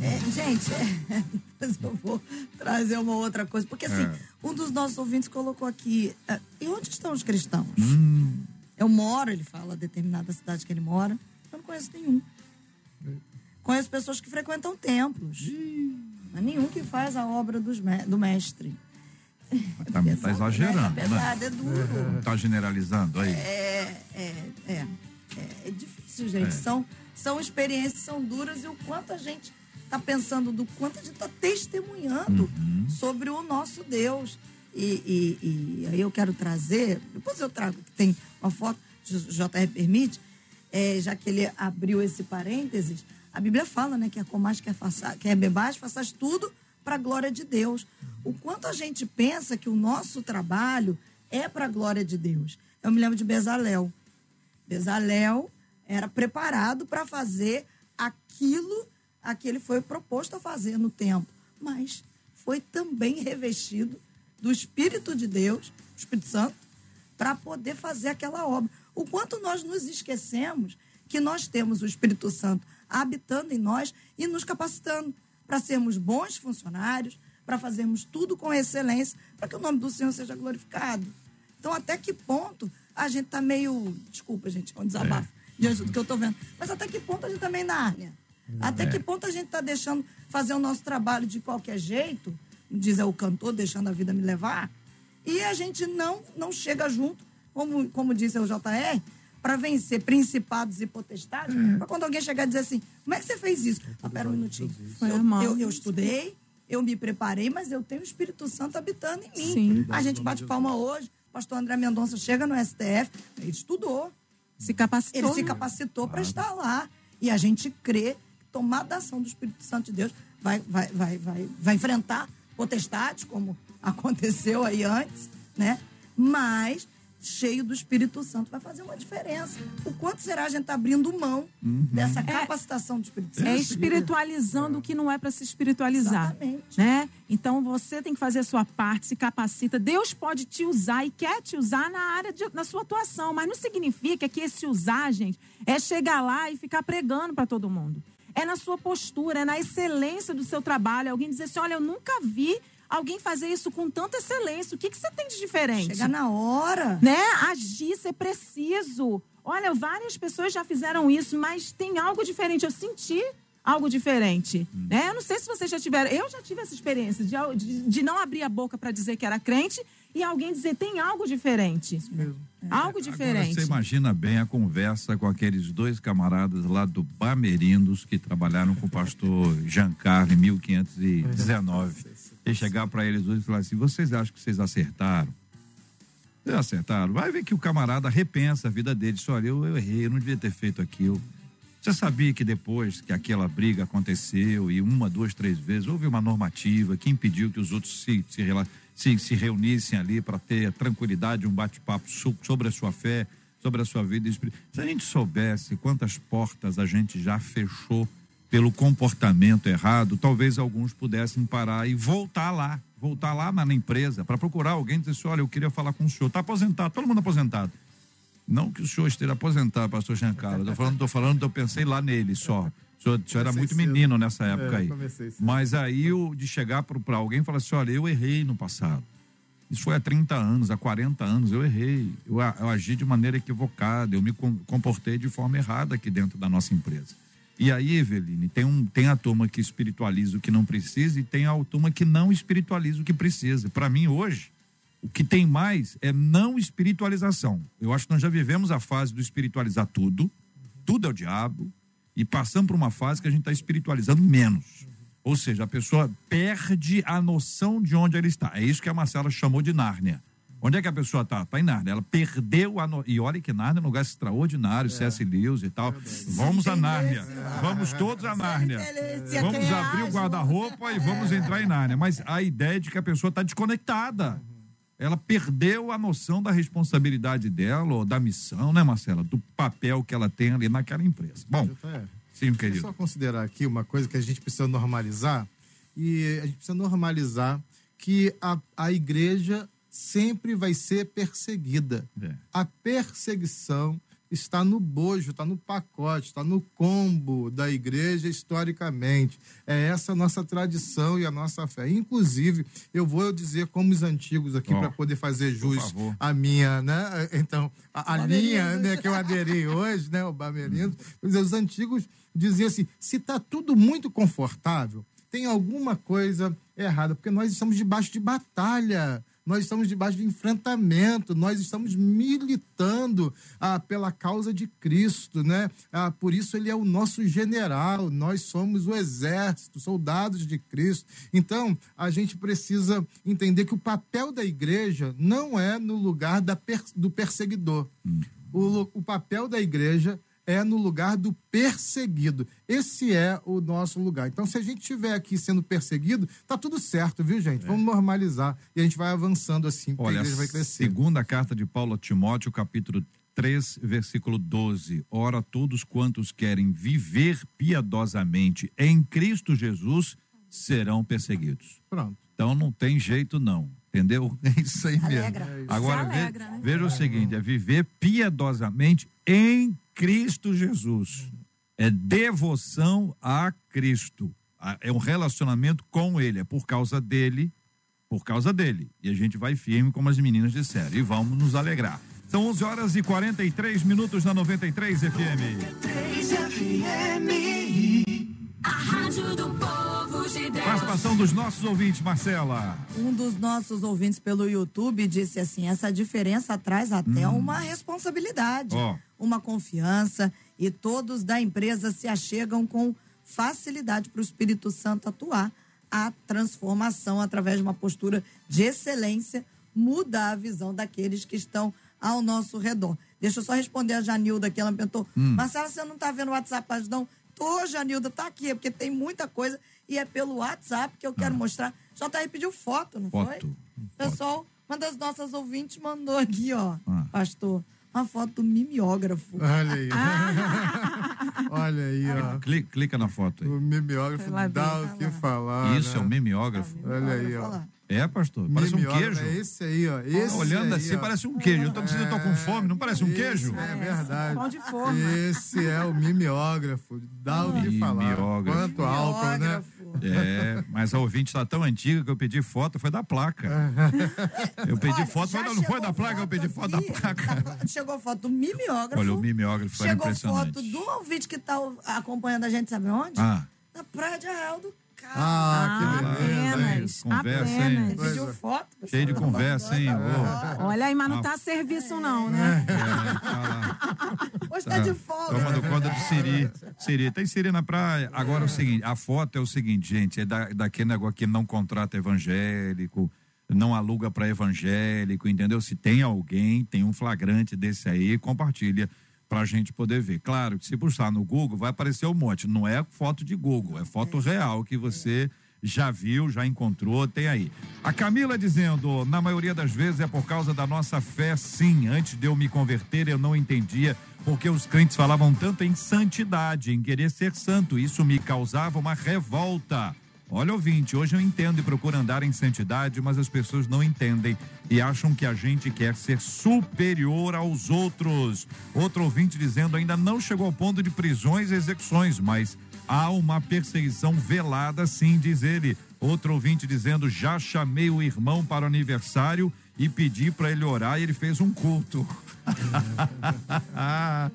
[0.00, 1.22] É, gente, é,
[1.60, 2.22] depois eu vou
[2.58, 3.66] trazer uma outra coisa.
[3.66, 4.18] Porque assim, É.
[4.42, 6.14] um dos nossos ouvintes colocou aqui.
[6.28, 7.66] ah, e onde estão os cristãos?
[7.78, 8.42] Hum.
[8.76, 11.18] Eu moro, ele fala, a determinada cidade que ele mora.
[11.52, 12.20] Eu não conheço nenhum.
[13.64, 15.50] Conheço pessoas que frequentam templos.
[16.32, 18.76] Mas nenhum que faz a obra me- do mestre.
[19.50, 20.88] Tá, tá Pesado, exagerando, né?
[20.90, 21.02] né?
[21.02, 22.22] É pesado, é duro.
[22.22, 23.32] Tá generalizando aí.
[23.32, 24.34] É, é,
[24.68, 24.86] é,
[25.66, 26.48] é difícil, gente.
[26.48, 26.50] É.
[26.50, 26.84] São,
[27.14, 29.52] são experiências, são duras e o quanto a gente
[29.84, 32.86] está pensando, do quanto a gente está testemunhando Uhum.
[32.90, 34.38] sobre o nosso Deus.
[34.74, 35.38] E, e-
[35.82, 40.20] e aí eu quero trazer, depois eu trago, que tem uma foto, JR permite,
[40.72, 43.04] é, já que ele abriu esse parênteses,
[43.34, 46.52] a Bíblia fala, né, que é comais, quer, faça, quer bebais, faças tudo
[46.84, 47.84] para a glória de Deus.
[48.22, 50.96] O quanto a gente pensa que o nosso trabalho
[51.28, 52.56] é para a glória de Deus.
[52.80, 53.92] Eu me lembro de Bezalel.
[54.68, 55.50] Bezalel
[55.84, 57.66] era preparado para fazer
[57.98, 58.86] aquilo
[59.20, 61.26] a que ele foi proposto a fazer no tempo,
[61.60, 62.04] mas
[62.36, 64.00] foi também revestido
[64.40, 66.54] do Espírito de Deus, Espírito Santo,
[67.18, 68.70] para poder fazer aquela obra.
[68.94, 70.76] O quanto nós nos esquecemos
[71.08, 72.64] que nós temos o Espírito Santo
[73.00, 75.14] habitando em nós e nos capacitando
[75.46, 80.12] para sermos bons funcionários, para fazermos tudo com excelência, para que o nome do Senhor
[80.12, 81.04] seja glorificado.
[81.58, 83.94] Então, até que ponto a gente está meio.
[84.10, 85.28] Desculpa, gente, é um desabafo
[85.58, 86.36] diante do que eu estou vendo.
[86.58, 88.12] Mas até que ponto a gente está meio na Nárnia?
[88.60, 92.36] Até que ponto a gente está deixando fazer o nosso trabalho de qualquer jeito,
[92.70, 94.70] diz é o cantor, deixando a vida me levar,
[95.24, 97.24] e a gente não, não chega junto,
[97.54, 99.00] como, como disse o JR,
[99.44, 103.26] para vencer principados e potestades, para quando alguém chegar e dizer assim, como é que
[103.26, 103.82] você fez isso?
[104.02, 104.74] Ah, pera um minutinho.
[104.98, 106.34] Foi Eu, eu, eu estudei,
[106.66, 109.52] eu me preparei, mas eu tenho o Espírito Santo habitando em mim.
[109.52, 109.86] Sim.
[109.90, 114.10] A gente bate palma hoje, o pastor André Mendonça chega no STF, ele estudou,
[114.56, 115.20] Se capacitou.
[115.20, 115.46] ele se né?
[115.46, 116.88] capacitou para estar lá.
[117.20, 120.86] E a gente crê que tomada a ação do Espírito Santo de Deus vai, vai,
[120.86, 125.78] vai, vai, vai enfrentar potestades, como aconteceu aí antes, né?
[126.16, 126.88] Mas
[127.26, 129.58] cheio do Espírito Santo vai fazer uma diferença.
[129.84, 133.48] O quanto será a gente tá abrindo mão dessa capacitação do Espírito Santo?
[133.48, 136.30] É espiritualizando o que não é para se espiritualizar.
[136.30, 136.78] Exatamente.
[136.78, 137.08] Né?
[137.28, 139.78] Então você tem que fazer a sua parte, se capacita.
[139.78, 143.46] Deus pode te usar e quer te usar na área de, na sua atuação, mas
[143.46, 148.02] não significa que esse usar, gente, é chegar lá e ficar pregando para todo mundo.
[148.34, 151.10] É na sua postura, é na excelência do seu trabalho.
[151.10, 152.58] Alguém dizer assim: olha, eu nunca vi
[152.96, 154.74] alguém fazer isso com tanta excelência.
[154.74, 155.88] O que, que você tem de diferente?
[155.88, 156.98] Chegar na hora.
[157.02, 157.16] né?
[157.50, 159.22] Agir, ser preciso.
[159.44, 162.64] Olha, várias pessoas já fizeram isso, mas tem algo diferente.
[162.64, 163.22] Eu senti
[163.64, 164.66] algo diferente.
[164.72, 165.08] Né?
[165.08, 166.10] Eu não sei se vocês já tiveram.
[166.10, 169.26] Eu já tive essa experiência de, de, de não abrir a boca para dizer que
[169.26, 169.80] era crente
[170.14, 171.98] e alguém dizer tem algo diferente.
[172.70, 173.54] Algo Agora diferente.
[173.54, 178.86] você imagina bem a conversa com aqueles dois camaradas lá do Bamerindos que trabalharam com
[178.86, 182.06] o pastor Giancarlo em 1519.
[182.46, 185.28] E chegar para eles hoje e falar assim: vocês acham que vocês acertaram?
[186.44, 187.12] Vocês acertaram?
[187.12, 189.12] Vai ver que o camarada repensa a vida dele.
[189.12, 191.20] Diz, olha, eu, eu errei, eu não devia ter feito aquilo.
[191.80, 196.20] Você sabia que depois que aquela briga aconteceu e uma, duas, três vezes, houve uma
[196.20, 200.72] normativa que impediu que os outros se, se, rela- se, se reunissem ali para ter
[200.72, 203.26] tranquilidade, um bate-papo so- sobre a sua fé,
[203.62, 204.62] sobre a sua vida espiritual.
[204.72, 208.08] Se a gente soubesse quantas portas a gente já fechou
[208.50, 214.38] pelo comportamento errado, talvez alguns pudessem parar e voltar lá, voltar lá na, empresa para
[214.38, 216.28] procurar alguém e dizer assim, olha, eu queria falar com o senhor.
[216.28, 217.72] Está aposentado, todo mundo aposentado.
[218.46, 220.60] Não que o senhor esteja aposentado, pastor Giancarlo.
[220.60, 222.70] Estou falando, tô falando, eu pensei lá nele só.
[223.04, 223.86] O senhor, o senhor era muito cedo.
[223.86, 224.88] menino nessa época É, aí.
[225.40, 229.02] Mas aí o de chegar para alguém e falar assim: olha, eu errei no passado.
[229.70, 232.10] Isso foi há 30 anos, há 40 anos, eu errei.
[232.26, 236.38] Eu, eu agi de maneira equivocada, eu me com- comportei de forma errada aqui dentro
[236.38, 237.14] da nossa empresa.
[237.58, 241.22] E aí, Eveline, tem, um, tem a turma que espiritualiza o que não precisa e
[241.22, 243.68] tem a turma que não espiritualiza o que precisa.
[243.70, 244.50] Para mim, hoje,
[245.00, 247.60] o que tem mais é não espiritualização.
[247.80, 250.30] Eu acho que nós já vivemos a fase do espiritualizar tudo,
[250.84, 251.72] tudo é o diabo,
[252.16, 254.86] e passamos por uma fase que a gente está espiritualizando menos.
[255.22, 258.52] Ou seja, a pessoa perde a noção de onde ela está.
[258.54, 260.22] É isso que a Marcela chamou de Nárnia.
[260.60, 261.42] Onde é que a pessoa está?
[261.42, 261.92] Está em Nárnia.
[261.92, 262.86] Ela perdeu a.
[262.86, 263.04] No...
[263.06, 265.22] E olha que Nárnia é um lugar extraordinário, C.S.
[265.22, 265.94] Lewis e tal.
[266.28, 267.22] Vamos a Nárnia.
[267.60, 268.78] Vamos todos a Nárnia.
[269.42, 271.98] Vamos abrir o guarda-roupa e vamos entrar em Nárnia.
[271.98, 274.40] Mas a ideia é de que a pessoa está desconectada.
[274.98, 279.24] Ela perdeu a noção da responsabilidade dela, ou da missão, né, Marcela?
[279.24, 281.44] Do papel que ela tem ali naquela empresa.
[281.48, 282.00] Bom, É.
[282.32, 282.80] sim, Deixa eu querido.
[282.80, 285.46] só considerar aqui uma coisa que a gente precisa normalizar.
[285.96, 287.60] E a gente precisa normalizar
[287.98, 292.04] que a, a igreja sempre vai ser perseguida.
[292.20, 292.32] É.
[292.52, 294.00] A perseguição
[294.34, 299.38] está no bojo, está no pacote, está no combo da igreja historicamente.
[299.66, 301.88] É essa a nossa tradição e a nossa fé.
[301.88, 306.82] Inclusive, eu vou dizer como os antigos aqui Ó, para poder fazer jus a minha,
[306.82, 307.28] né?
[307.32, 310.24] Então, a, a linha né, que eu aderi hoje, né?
[310.24, 310.96] O Bamerindos.
[311.20, 317.14] Quer dizer, Os antigos diziam assim: se está tudo muito confortável, tem alguma coisa errada,
[317.14, 319.24] porque nós estamos debaixo de batalha.
[319.46, 325.70] Nós estamos debaixo de enfrentamento, nós estamos militando ah, pela causa de Cristo, né?
[325.92, 331.06] Ah, por isso ele é o nosso general, nós somos o exército, soldados de Cristo.
[331.32, 336.56] Então, a gente precisa entender que o papel da igreja não é no lugar da
[336.56, 337.86] per- do perseguidor.
[338.52, 342.46] O, lu- o papel da igreja é no lugar do perseguido.
[342.68, 344.28] Esse é o nosso lugar.
[344.28, 347.64] Então, se a gente estiver aqui sendo perseguido, tá tudo certo, viu, gente?
[347.64, 350.84] Vamos normalizar e a gente vai avançando assim, porque Olha, a igreja vai crescer.
[350.84, 355.04] segunda carta de Paulo a Timóteo, capítulo 3, versículo 12.
[355.10, 360.16] Ora, todos quantos querem viver piedosamente em Cristo Jesus
[360.48, 361.80] serão perseguidos.
[361.90, 362.16] Pronto.
[362.34, 364.38] Então não tem jeito não, entendeu?
[364.56, 365.06] É isso aí mesmo.
[365.18, 365.48] Alegra.
[365.68, 366.60] Agora Se ve- alegra, né?
[366.62, 371.30] veja o seguinte, é viver piedosamente em Cristo Jesus.
[371.76, 374.34] É devoção a Cristo.
[374.80, 377.52] É um relacionamento com ele, é por causa dele,
[378.08, 378.90] por causa dele.
[379.02, 382.00] E a gente vai firme, como as meninas disseram, e vamos nos alegrar.
[382.28, 385.80] São 11 horas e 43 minutos na 93 FM.
[385.80, 387.28] 3 FM.
[388.64, 389.83] A rádio do povo.
[390.24, 392.78] Participação dos nossos ouvintes, Marcela.
[392.96, 398.96] Um dos nossos ouvintes pelo YouTube disse assim: essa diferença traz até uma responsabilidade, Ó.
[399.18, 405.52] uma confiança, e todos da empresa se achegam com facilidade para o Espírito Santo atuar.
[405.90, 409.44] A transformação através de uma postura de excelência
[409.74, 412.96] muda a visão daqueles que estão ao nosso redor.
[413.20, 416.28] Deixa eu só responder a Janilda aqui, ela me perguntou, Marcela, você não está vendo
[416.28, 417.06] o WhatsApp, não?
[417.34, 419.58] Tô, Janilda, tá aqui, é porque tem muita coisa
[419.88, 421.72] e é pelo WhatsApp que eu quero mostrar.
[421.94, 423.28] JR pediu foto, não Foto.
[423.40, 424.08] foi?
[424.08, 427.06] Pessoal, uma das nossas ouvintes mandou aqui, ó, Ah.
[427.12, 427.62] pastor,
[427.94, 429.36] uma foto do mimeógrafo.
[429.40, 429.88] Olha aí.
[431.50, 432.38] Olha aí, ó.
[432.40, 433.50] Clica, clica na foto aí.
[433.50, 435.78] O mimeógrafo lá dá o que falar.
[435.78, 435.96] Isso né?
[435.96, 436.74] é um mimeógrafo.
[436.84, 437.48] Olha aí, ó.
[437.48, 437.68] Lá.
[437.86, 438.48] É, pastor?
[438.52, 439.20] Parece um queijo.
[439.20, 440.00] É esse aí, ó.
[440.00, 440.98] Esse Olhando aí, assim, ó.
[440.98, 441.64] parece um queijo.
[441.64, 443.54] Eu tô dizendo, eu tô com fome, não parece um queijo?
[443.54, 444.34] É verdade.
[444.36, 444.98] Pão de forma.
[445.28, 447.00] Esse é o mimeógrafo.
[447.22, 448.16] Dá o que falar.
[448.42, 449.62] Quanto álcool, né?
[450.02, 453.48] É, mas a ouvinte está tão antiga que eu pedi foto, foi da placa.
[454.68, 456.92] Eu pedi Olha, foto, mas não foi chegou da placa, eu pedi foto da aqui,
[456.92, 457.34] placa.
[457.42, 458.98] da- chegou foto do mimeógrafo.
[459.00, 460.52] Olha, o mimeógrafo foi Chegou impressionante.
[460.54, 463.20] foto do ouvinte que tá acompanhando a gente, sabe onde?
[463.20, 464.60] Ah, Na Praia de Arraial
[465.14, 466.54] Ah, que beleza.
[466.54, 467.02] apenas.
[467.02, 467.62] Conversa, hein?
[467.62, 467.88] apenas.
[467.88, 468.32] Pediu Coisa.
[468.34, 468.66] foto?
[468.86, 469.88] cheio de conversa, hein?
[470.60, 472.66] Olha aí, mas não tá a serviço, não, né?
[474.50, 475.38] Hoje tá de folga.
[475.38, 476.50] Tomando conta do Siri.
[476.78, 478.10] Siri, tem Siri na praia.
[478.12, 481.26] Agora é o seguinte, a foto é o seguinte, gente, é da, daquele negócio que
[481.26, 483.10] não contrata evangélico,
[483.48, 485.60] não aluga para evangélico, entendeu?
[485.60, 488.88] Se tem alguém, tem um flagrante desse aí, compartilha.
[489.28, 490.20] Pra gente poder ver.
[490.20, 492.46] Claro que se buscar no Google vai aparecer um monte.
[492.46, 495.30] Não é foto de Google, é foto real que você
[495.62, 497.50] já viu, já encontrou, tem aí.
[497.82, 501.88] A Camila dizendo, na maioria das vezes é por causa da nossa fé, sim.
[501.88, 506.72] Antes de eu me converter, eu não entendia porque os crentes falavam tanto em santidade,
[506.72, 507.78] em querer ser santo.
[507.78, 509.94] Isso me causava uma revolta.
[510.30, 514.36] Olha, ouvinte, hoje eu entendo e procuro andar em santidade, mas as pessoas não entendem
[514.70, 518.46] e acham que a gente quer ser superior aos outros.
[518.72, 522.56] Outro ouvinte dizendo ainda não chegou ao ponto de prisões e execuções, mas
[522.88, 525.76] há uma perseguição velada, sim, diz ele.
[526.00, 530.98] Outro ouvinte dizendo já chamei o irmão para o aniversário e pedi para ele orar
[530.98, 532.06] e ele fez um culto.
[533.76, 534.30] Ah,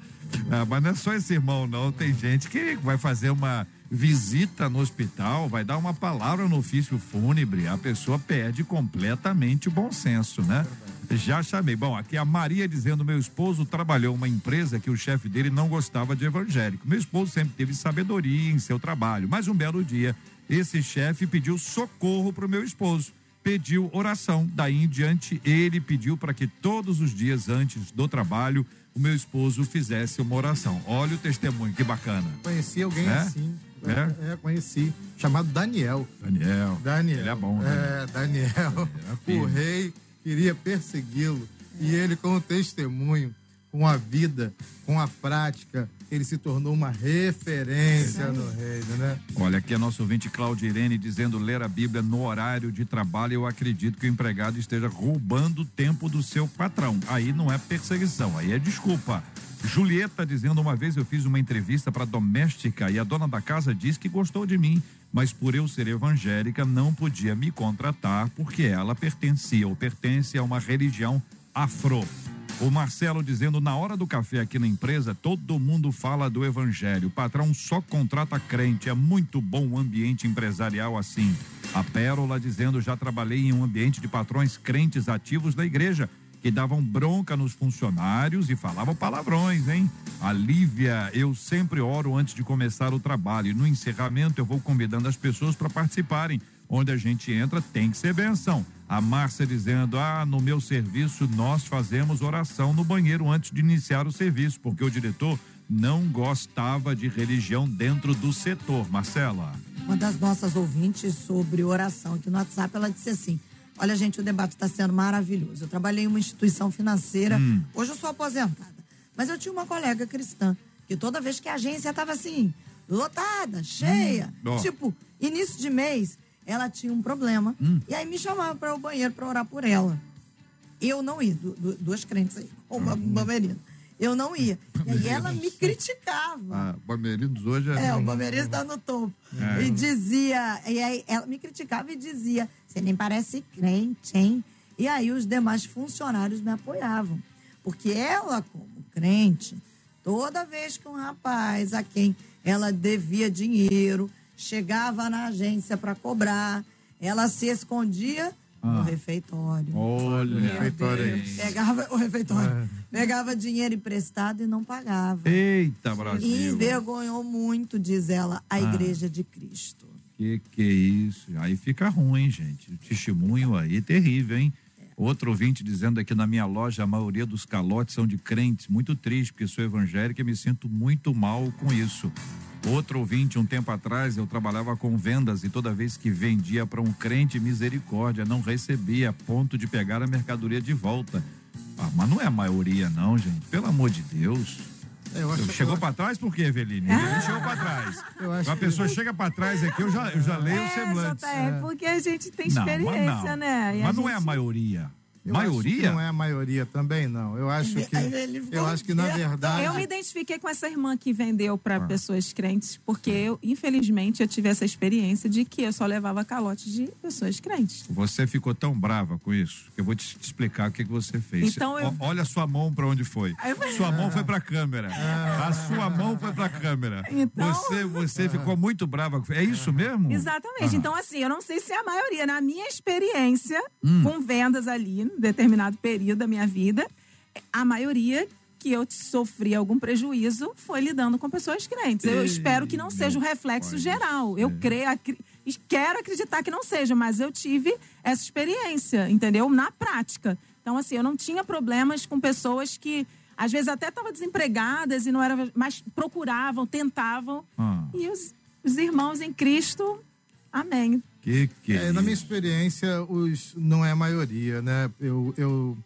[0.68, 1.92] mas não é só esse irmão, não.
[1.92, 6.98] Tem gente que vai fazer uma visita no hospital, vai dar uma palavra no ofício
[7.00, 10.66] fúnebre, a pessoa perde completamente o bom senso, né?
[11.12, 11.76] Já chamei.
[11.76, 15.68] Bom, aqui a Maria dizendo: meu esposo trabalhou uma empresa que o chefe dele não
[15.68, 16.88] gostava de evangélico.
[16.88, 20.16] Meu esposo sempre teve sabedoria em seu trabalho, mas um belo dia,
[20.48, 23.12] esse chefe pediu socorro para o meu esposo.
[23.42, 24.48] Pediu oração.
[24.54, 28.64] Daí em diante, ele pediu para que todos os dias antes do trabalho
[28.94, 30.80] o meu esposo fizesse uma oração.
[30.86, 32.28] Olha o testemunho, que bacana.
[32.44, 33.18] Conheci alguém É?
[33.18, 33.56] assim.
[33.86, 34.34] É?
[34.34, 34.94] É, conheci.
[35.18, 36.08] Chamado Daniel.
[36.22, 36.80] Daniel.
[36.84, 37.20] Daniel.
[37.20, 37.70] Ele é bom, né?
[37.70, 38.90] É, Daniel.
[39.26, 39.42] firme.
[39.42, 41.48] o rei queria persegui-lo.
[41.80, 43.34] E ele, com o testemunho,
[43.72, 44.54] com a vida,
[44.86, 49.20] com a prática, ele se tornou uma referência no reino, né?
[49.36, 53.34] Olha, aqui é nosso ouvinte Cláudia Irene dizendo ler a Bíblia no horário de trabalho.
[53.34, 57.00] Eu acredito que o empregado esteja roubando o tempo do seu patrão.
[57.08, 59.24] Aí não é perseguição, aí é desculpa.
[59.64, 63.74] Julieta dizendo uma vez eu fiz uma entrevista para doméstica e a dona da casa
[63.76, 64.82] disse que gostou de mim,
[65.12, 70.44] mas por eu ser evangélica não podia me contratar porque ela pertencia ou pertence a
[70.44, 71.22] uma religião
[71.54, 72.04] afro.
[72.62, 77.08] O Marcelo dizendo na hora do café aqui na empresa, todo mundo fala do evangelho.
[77.08, 78.90] O patrão só contrata crente.
[78.90, 81.34] É muito bom o ambiente empresarial assim.
[81.74, 86.10] A Pérola dizendo já trabalhei em um ambiente de patrões crentes ativos da igreja
[86.42, 89.90] que davam bronca nos funcionários e falavam palavrões, hein?
[90.22, 95.08] A Lívia, eu sempre oro antes de começar o trabalho no encerramento eu vou convidando
[95.08, 96.42] as pessoas para participarem.
[96.72, 98.64] Onde a gente entra tem que ser benção.
[98.88, 104.06] A Márcia dizendo: Ah, no meu serviço nós fazemos oração no banheiro antes de iniciar
[104.06, 108.90] o serviço, porque o diretor não gostava de religião dentro do setor.
[108.90, 109.54] Marcela.
[109.86, 113.40] Uma das nossas ouvintes sobre oração aqui no WhatsApp, ela disse assim:
[113.80, 115.64] Olha, gente, o debate está sendo maravilhoso.
[115.64, 117.62] Eu trabalhei em uma instituição financeira, Hum.
[117.74, 118.74] hoje eu sou aposentada.
[119.16, 120.56] Mas eu tinha uma colega cristã,
[120.88, 122.54] que toda vez que a agência estava assim,
[122.90, 127.56] lotada, cheia, Hum, tipo, início de mês, ela tinha um problema.
[127.62, 127.80] Hum.
[127.88, 129.98] E aí me chamava para o banheiro para orar por ela.
[130.82, 132.98] Eu não ia, du- du- duas crentes aí, uma Hum.
[134.00, 134.58] Eu não ia.
[134.86, 136.56] E aí ela me criticava.
[136.56, 139.14] Ah, Bamerinos hoje É, o Palmeirense está no topo.
[139.38, 139.64] É.
[139.64, 144.44] E dizia, e aí ela me criticava e dizia: você nem parece crente, hein?
[144.78, 147.22] E aí os demais funcionários me apoiavam.
[147.62, 149.58] Porque ela, como crente,
[150.02, 156.64] toda vez que um rapaz a quem ela devia dinheiro chegava na agência para cobrar,
[157.02, 158.34] ela se escondia
[158.64, 158.84] no Ah.
[158.84, 159.76] refeitório.
[159.76, 161.22] Olha, refeitório aí.
[161.36, 165.28] Pegava o refeitório, pegava dinheiro emprestado e não pagava.
[165.30, 166.54] Eita, E Brasil.
[166.54, 168.62] envergonhou muito, diz ela, a Ah.
[168.62, 169.88] igreja de Cristo.
[170.18, 171.32] Que que é isso?
[171.38, 172.72] Aí fica ruim, gente.
[172.74, 174.54] O testemunho aí é terrível, hein?
[174.98, 178.68] Outro ouvinte dizendo aqui na minha loja, a maioria dos calotes são de crentes.
[178.68, 182.12] Muito triste, porque sou evangélica e me sinto muito mal com isso.
[182.68, 186.82] Outro ouvinte, um tempo atrás, eu trabalhava com vendas e toda vez que vendia para
[186.82, 191.24] um crente, misericórdia, não recebia, a ponto de pegar a mercadoria de volta.
[191.78, 193.46] Ah, mas não é a maioria, não, gente.
[193.50, 194.60] Pelo amor de Deus.
[195.16, 196.88] É, eu acho- Chegou eu- para trás por quê, Eveline?
[196.92, 198.04] Ele chegou para trás.
[198.48, 201.22] A que- pessoa chega para trás aqui, eu já, eu já leio o É, semblante.
[201.22, 203.38] JR, porque a gente tem Não, mas experiência, não.
[203.38, 203.78] né?
[203.80, 204.92] E Mas não é a gente- maioria.
[205.26, 205.92] Eu acho que maioria?
[205.92, 207.38] não é a maioria também, não.
[207.38, 207.90] Eu acho que.
[208.52, 209.64] Eu acho que, na verdade.
[209.64, 211.82] Eu me identifiquei com essa irmã que vendeu para Ah.
[211.82, 216.72] pessoas crentes, porque eu, infelizmente, eu tive essa experiência de que eu só levava calote
[216.72, 217.86] de pessoas crentes.
[217.90, 221.20] Você ficou tão brava com isso que eu vou te explicar o que, que você
[221.20, 221.56] fez.
[221.56, 223.36] Então eu- Olha a sua mão para onde foi.
[223.46, 224.90] Eu- Sua mão foi para a câmera.
[225.46, 227.04] A sua mão foi para a câmera.
[227.12, 229.22] Então- Você, você ficou muito brava.
[229.30, 230.12] É isso mesmo?
[230.12, 230.76] Exatamente.
[230.76, 230.78] Ah.
[230.78, 232.26] Então, assim, eu não sei se é a maioria.
[232.26, 234.04] Na minha experiência, Hum.
[234.04, 236.88] com vendas ali, em determinado período da minha vida,
[237.52, 238.28] a maioria
[238.60, 242.06] que eu sofri algum prejuízo foi lidando com pessoas crentes.
[242.06, 244.38] Eu espero que não seja o reflexo geral.
[244.38, 244.60] Eu ser.
[244.60, 245.00] creio,
[245.68, 249.50] quero acreditar que não seja, mas eu tive essa experiência, entendeu?
[249.50, 250.38] Na prática.
[250.62, 253.08] Então, assim, eu não tinha problemas com pessoas que
[253.38, 257.46] às vezes até estavam desempregadas e não era, mas procuravam, tentavam.
[257.58, 257.86] Ah.
[257.94, 260.04] E os, os irmãos em Cristo,
[260.52, 261.02] amém.
[261.22, 264.90] Que que É, na minha experiência, os, não é a maioria, né?
[265.00, 265.78] Eu, eu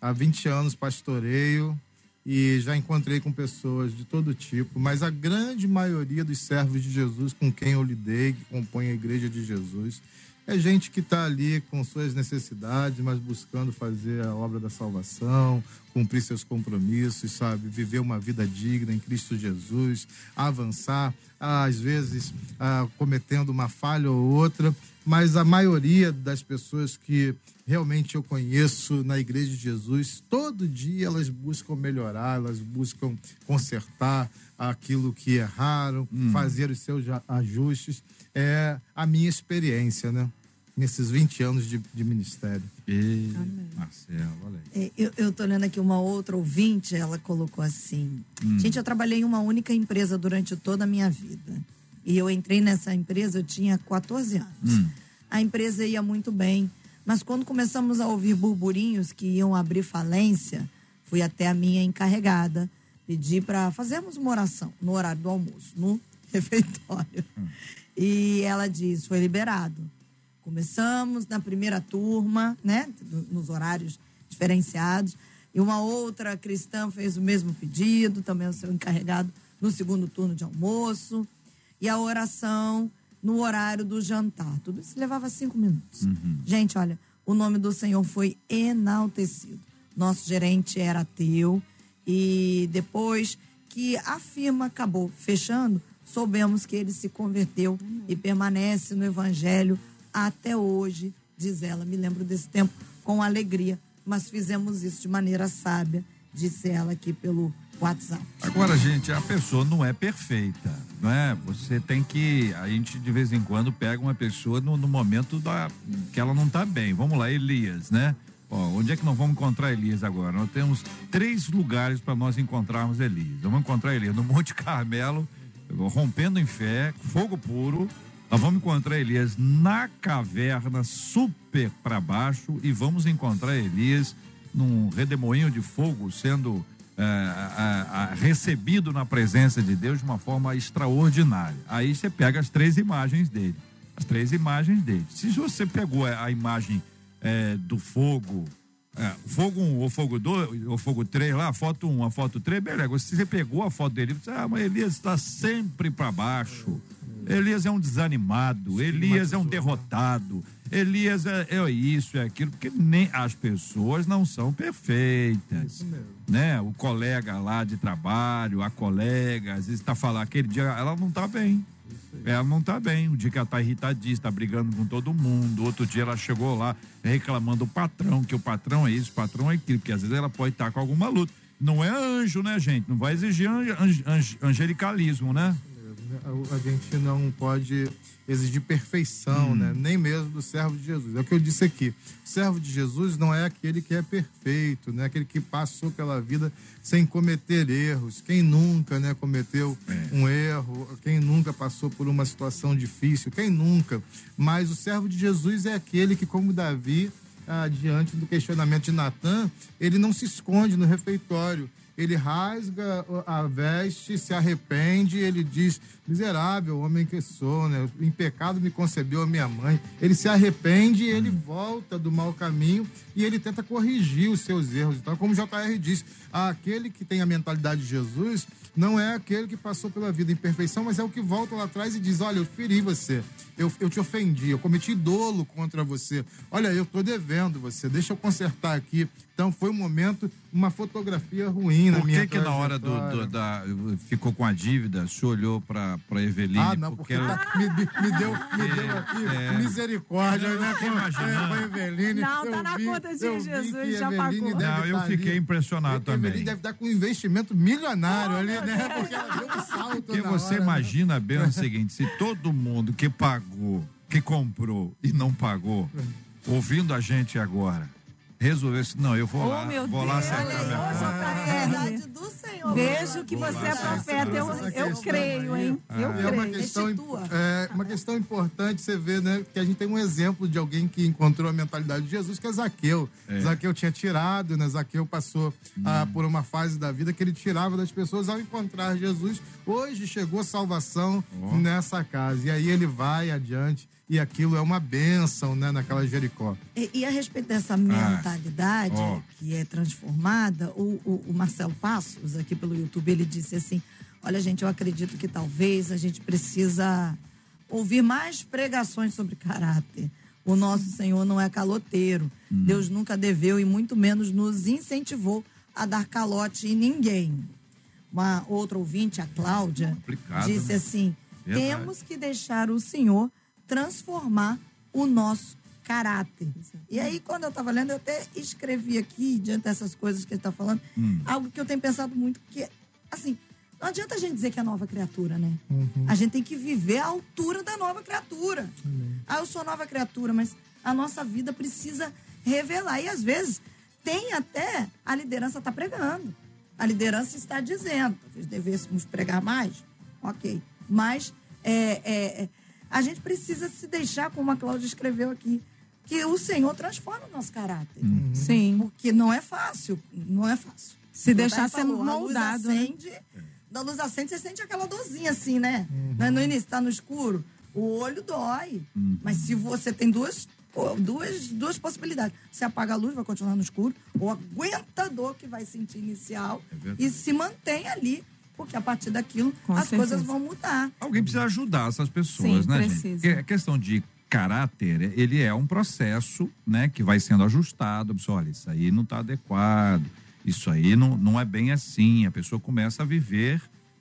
[0.00, 1.78] há 20 anos pastoreio
[2.24, 6.90] e já encontrei com pessoas de todo tipo, mas a grande maioria dos servos de
[6.90, 10.00] Jesus com quem eu lidei, que compõem a igreja de Jesus,
[10.46, 15.62] é gente que está ali com suas necessidades, mas buscando fazer a obra da salvação,
[15.92, 17.68] cumprir seus compromissos, sabe?
[17.68, 24.30] Viver uma vida digna em Cristo Jesus, avançar, às vezes ah, cometendo uma falha ou
[24.32, 24.74] outra,
[25.04, 27.34] mas a maioria das pessoas que
[27.72, 33.16] realmente eu conheço na Igreja de Jesus, todo dia elas buscam melhorar, elas buscam
[33.46, 38.02] consertar aquilo que erraram, fazer os seus ajustes.
[38.34, 40.28] É a minha experiência, né?
[40.76, 42.62] Nesses 20 anos de, de ministério.
[42.86, 43.32] E,
[43.74, 44.82] Marcelo, olha aí.
[44.84, 48.22] É, Eu, eu tô lendo aqui uma outra ouvinte, ela colocou assim:
[48.58, 51.58] Gente, eu trabalhei em uma única empresa durante toda a minha vida.
[52.04, 54.84] E eu entrei nessa empresa, eu tinha 14 anos.
[55.30, 56.70] A empresa ia muito bem,
[57.04, 60.68] mas quando começamos a ouvir burburinhos que iam abrir falência,
[61.04, 62.70] fui até a minha encarregada,
[63.06, 66.00] pedi para fazermos uma oração no horário do almoço, no
[66.32, 67.24] refeitório.
[67.96, 69.90] E ela diz: foi liberado.
[70.42, 72.88] Começamos na primeira turma, né?
[73.30, 73.98] Nos horários
[74.28, 75.16] diferenciados.
[75.54, 79.30] E uma outra cristã fez o mesmo pedido, também o seu encarregado,
[79.60, 81.26] no segundo turno de almoço.
[81.80, 82.90] E a oração
[83.22, 84.58] no horário do jantar.
[84.64, 86.06] Tudo isso levava cinco minutos.
[86.44, 89.60] Gente, olha, o nome do Senhor foi enaltecido.
[89.96, 91.62] Nosso gerente era ateu.
[92.06, 99.04] E depois que a firma acabou fechando, soubemos que ele se converteu e permanece no
[99.04, 99.78] Evangelho
[100.12, 101.84] até hoje, diz ela.
[101.84, 102.72] Me lembro desse tempo
[103.04, 106.04] com alegria, mas fizemos isso de maneira sábia,
[106.34, 108.22] disse ela aqui pelo WhatsApp.
[108.42, 110.70] Agora, gente, a pessoa não é perfeita,
[111.02, 111.36] não é?
[111.46, 112.54] Você tem que.
[112.54, 115.68] A gente de vez em quando pega uma pessoa no, no momento da,
[116.12, 116.94] que ela não tá bem.
[116.94, 118.14] Vamos lá, Elias, né?
[118.48, 120.30] Ó, onde é que nós vamos encontrar Elias agora?
[120.30, 123.40] Nós temos três lugares para nós encontrarmos Elias.
[123.42, 125.26] Vamos encontrar Elias no Monte Carmelo,
[125.92, 127.88] rompendo em fé, fogo puro.
[128.30, 134.14] Nós vamos encontrar Elias na caverna, super para baixo, e vamos encontrar Elias
[134.54, 136.64] num redemoinho de fogo, sendo
[136.96, 141.56] é, a- a- recebido na presença de Deus de uma forma extraordinária.
[141.68, 143.54] Aí você pega as três imagens dele.
[143.96, 145.06] As três imagens dele.
[145.10, 146.82] Se você pegou a, imagem
[147.20, 148.44] é, do fogo,
[148.96, 152.40] é, fogo 1 ou fogo 2, ou fogo 3 lá, a foto 1, a foto
[152.40, 152.98] 3, beleza.
[152.98, 156.80] Se você pegou a foto dele, você, ah, mas Elias está sempre para baixo.
[157.26, 162.70] Elias é um desanimado, Elias é um derrotado, Elias é, é isso, é aquilo, porque
[162.74, 165.84] nem as pessoas não são perfeitas.
[166.28, 166.60] Né?
[166.60, 171.08] O colega lá de trabalho, a colega, às vezes está falando, aquele dia ela não
[171.08, 171.64] está bem.
[172.24, 173.08] Ela não está bem.
[173.08, 175.64] Um dia que ela está irritadíssima, está brigando com todo mundo.
[175.64, 179.50] Outro dia ela chegou lá reclamando do patrão, que o patrão é isso, o patrão
[179.50, 181.32] é aquilo, porque às vezes ela pode estar com alguma luta.
[181.60, 182.88] Não é anjo, né, gente?
[182.88, 184.04] Não vai exigir ange-
[184.42, 185.56] angelicalismo, né?
[186.54, 187.88] A, gente não pode
[188.28, 189.72] exigir perfeição, né?
[189.74, 191.16] Nem mesmo do servo de Jesus.
[191.16, 191.94] É o que eu disse aqui.
[192.24, 195.04] O servo de Jesus não é aquele que é perfeito, né?
[195.04, 196.52] Aquele que passou pela vida
[196.82, 198.20] sem cometer erros.
[198.20, 199.76] Quem nunca, né, cometeu
[200.12, 200.88] um erro?
[201.02, 203.30] Quem nunca passou por uma situação difícil?
[203.30, 204.02] Quem nunca?
[204.36, 207.10] Mas o servo de Jesus é aquele que, como Davi,
[207.46, 209.50] ah, diante do questionamento de Natan,
[209.80, 211.68] ele não se esconde no refeitório.
[211.96, 217.88] Ele rasga a veste, se arrepende, ele diz: Miserável homem que sou, né?
[218.00, 219.80] Em pecado me concebeu a minha mãe.
[220.00, 224.96] Ele se arrepende, ele volta do mau caminho e ele tenta corrigir os seus erros.
[224.96, 229.46] Então, como o JR diz, aquele que tem a mentalidade de Jesus não é aquele
[229.46, 232.20] que passou pela vida em perfeição, mas é o que volta lá atrás e diz:
[232.22, 233.22] Olha, eu feri você,
[233.58, 236.24] eu, eu te ofendi, eu cometi dolo contra você.
[236.50, 239.06] Olha, eu tô devendo você, deixa eu consertar aqui.
[239.34, 243.10] Então foi um momento, uma fotografia ruim na Por minha que que na hora do,
[243.10, 243.62] do- da
[244.06, 246.58] ficou com a dívida, o senhor olhou para para Eveline?
[246.58, 249.58] Ah, não, porque, ela- tá- me, me- deu, me deu aqui é.
[249.58, 250.74] misericórdia, Eu né?
[250.78, 252.20] Com, a Eveline.
[252.20, 254.60] Não, tá Eu na vi- conta de vi Jesus, que já Eveline pagou.
[254.60, 255.38] Não, eu fiquei ali.
[255.40, 256.44] impressionado A Também.
[256.44, 258.88] deve estar com um investimento milionário ali, né?
[258.96, 260.62] Porque ela deu um salto Porque você hora, né?
[260.62, 265.90] imagina bem o seguinte: se todo mundo que pagou, que comprou e não pagou,
[266.46, 267.88] ouvindo a gente agora,
[268.42, 270.26] resolvesse, não, eu vou Oh, lá, meu vou lá Deus.
[270.32, 271.04] acertar minha Olha aí, conta.
[271.04, 272.74] ô, A verdade do Senhor.
[272.74, 274.30] Vejo que você é profeta.
[274.36, 275.78] Eu, eu creio, hein?
[275.90, 276.52] Eu É uma creio.
[276.58, 277.22] questão, Restitua.
[277.30, 279.44] é uma questão importante você ver, né?
[279.52, 282.46] Que a gente tem um exemplo de alguém que encontrou a mentalidade de Jesus, que
[282.46, 283.08] é Zaqueu.
[283.40, 284.68] Zaqueu tinha tirado, né?
[284.68, 285.52] Zaqueu passou
[285.84, 289.40] ah, por uma fase da vida que ele tirava das pessoas ao encontrar Jesus.
[289.66, 291.22] Hoje chegou salvação
[291.60, 292.46] nessa casa.
[292.46, 293.88] E aí ele vai adiante.
[294.08, 295.70] E aquilo é uma bênção, né?
[295.72, 296.56] Naquela Jericó.
[296.76, 299.20] E, e a respeito dessa mentalidade Ó.
[299.38, 303.80] que é transformada, o, o- o Marcelo Passos, aqui pelo YouTube, ele disse assim:
[304.22, 307.16] Olha, gente, eu acredito que talvez a gente precisa
[307.70, 310.10] ouvir mais pregações sobre caráter.
[310.44, 312.30] O nosso Senhor não é caloteiro.
[312.50, 315.42] Deus nunca deveu e muito menos nos incentivou
[315.74, 317.48] a dar calote em ninguém.
[318.12, 320.74] Uma outra ouvinte, a Cláudia, Complicado, disse né?
[320.74, 321.66] assim: Verdade.
[321.66, 323.30] temos que deixar o Senhor
[323.66, 324.58] transformar
[324.92, 326.48] o nosso caráter.
[326.90, 330.38] E aí, quando eu estava lendo, eu até escrevi aqui, diante dessas coisas que ele
[330.40, 331.20] está falando, Hum.
[331.24, 332.68] algo que eu tenho pensado muito, que,
[333.10, 333.36] assim,
[333.80, 335.52] não adianta a gente dizer que é nova criatura, né?
[336.06, 338.70] A gente tem que viver à altura da nova criatura.
[339.26, 340.54] Ah, eu sou nova criatura, mas
[340.84, 342.12] a nossa vida precisa
[342.44, 343.00] revelar.
[343.00, 343.60] E às vezes
[344.04, 346.32] tem até a liderança está pregando.
[346.82, 349.84] A liderança está dizendo, talvez devêssemos pregar mais,
[350.20, 350.60] ok.
[350.90, 352.48] Mas é, é, é,
[352.90, 355.62] a gente precisa se deixar, como a Cláudia escreveu aqui,
[356.06, 358.02] que o Senhor transforma o nosso caráter.
[358.34, 358.78] Sim.
[358.78, 360.96] Porque não é fácil, não é fácil.
[361.12, 362.80] Se deixar ser moldado, A né?
[362.80, 363.12] luz acende,
[363.70, 365.86] da luz acende, você sente aquela dorzinha assim, né?
[366.18, 366.30] Né?
[366.30, 368.82] No início, tá no escuro, o olho dói.
[369.22, 370.48] Mas se você tem duas,
[370.98, 372.36] duas, duas possibilidades.
[372.50, 375.98] Você apaga a luz, vai continuar no escuro, ou aguenta a dor que vai sentir
[375.98, 377.04] inicial verdade.
[377.04, 378.24] e se mantém ali.
[378.56, 379.96] Porque a partir daquilo, Com as certeza.
[379.96, 380.90] coisas vão mudar.
[381.00, 383.02] Alguém precisa ajudar essas pessoas, Sim, né, precisa.
[383.08, 383.20] gente?
[383.22, 388.12] Porque a questão de caráter, ele é um processo, né, que vai sendo ajustado.
[388.12, 390.04] A pessoa, olha, isso aí não está adequado,
[390.44, 392.26] isso aí não, não é bem assim.
[392.26, 393.60] A pessoa começa a viver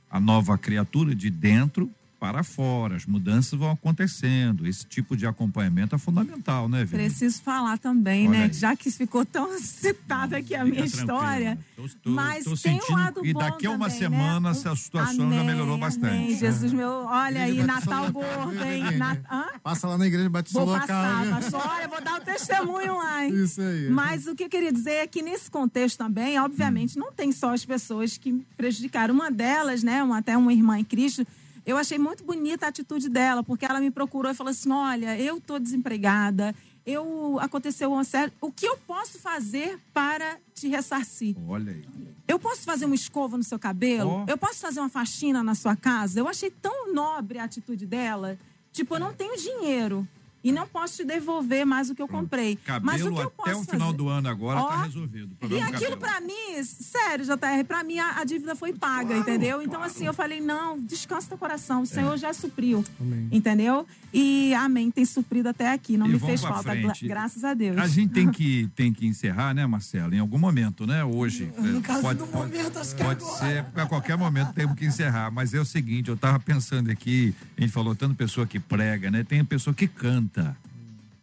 [0.10, 1.90] a nova criatura de dentro
[2.22, 2.96] para fora.
[2.98, 4.68] As mudanças vão acontecendo.
[4.68, 7.06] Esse tipo de acompanhamento é fundamental, né, Vini?
[7.06, 8.44] Preciso falar também, Olha né?
[8.46, 8.54] aí.
[8.54, 11.58] Já que ficou tão citada aqui a minha história.
[11.76, 14.56] Tô- tô- mas tô tem um lado E bom daqui a uma também, semana né?
[14.56, 16.14] essa situação já Amém, melhorou bastante.
[16.16, 16.38] amém.
[16.38, 18.98] Jesus, meu, olha aí, Natal Local, gordo, hein?
[18.98, 19.46] Na- Hã?
[19.64, 20.88] Passa lá na igreja Batista Vou Local.
[20.88, 21.62] passar, pastor.
[21.68, 23.34] Olha, vou dar o testemunho lá, hein?
[23.34, 23.90] Isso aí.
[23.90, 27.52] Mas o que eu queria dizer é que nesse contexto também, obviamente, não tem só
[27.52, 29.12] as pessoas que me prejudicaram.
[29.16, 31.26] Uma delas, né, uma, até uma irmã em Cristo,
[31.66, 35.20] eu achei muito bonita a atitude dela, porque ela me procurou e falou assim: olha,
[35.20, 36.56] eu tô desempregada,
[36.86, 38.32] eu aconteceu uma série.
[38.42, 41.36] O que eu posso fazer para te ressarcir?
[41.48, 41.84] Olha aí.
[42.28, 44.10] Eu posso fazer uma escova no seu cabelo?
[44.10, 44.26] Ó.
[44.28, 46.20] Eu posso fazer uma faxina na sua casa?
[46.20, 48.38] Eu achei tão nobre a atitude dela.
[48.72, 50.08] Tipo, eu não tenho dinheiro
[50.44, 52.58] e não posso te devolver mais o que eu comprei.
[52.82, 53.98] Mas o Cabelo que eu até posso o final fazer?
[53.98, 55.36] do ano agora Ó, tá resolvido.
[55.50, 55.98] E aquilo cabelo.
[55.98, 59.62] pra mim, sério, JR, pra mim a, a dívida foi paga, entendeu?
[59.62, 63.28] Então, assim, eu falei, não, descansa teu coração, o Senhor já supriu, Amém.
[63.32, 63.86] entendeu?
[64.14, 67.78] E amém, tem suprido até aqui, não E me fez falta, gra- graças a Deus.
[67.78, 70.14] A gente tem que, tem que encerrar, né, Marcelo?
[70.14, 71.04] Em algum momento, né?
[71.04, 71.52] Hoje.
[71.58, 73.40] No É, caso pode, do pode- momento, acho que Pode agora.
[73.40, 75.32] ser, a qualquer momento temos que encerrar.
[75.32, 79.10] Mas é o seguinte, eu estava pensando aqui, a gente falou tanto pessoa que prega,
[79.10, 79.24] né?
[79.24, 80.31] Tem pessoa que canta.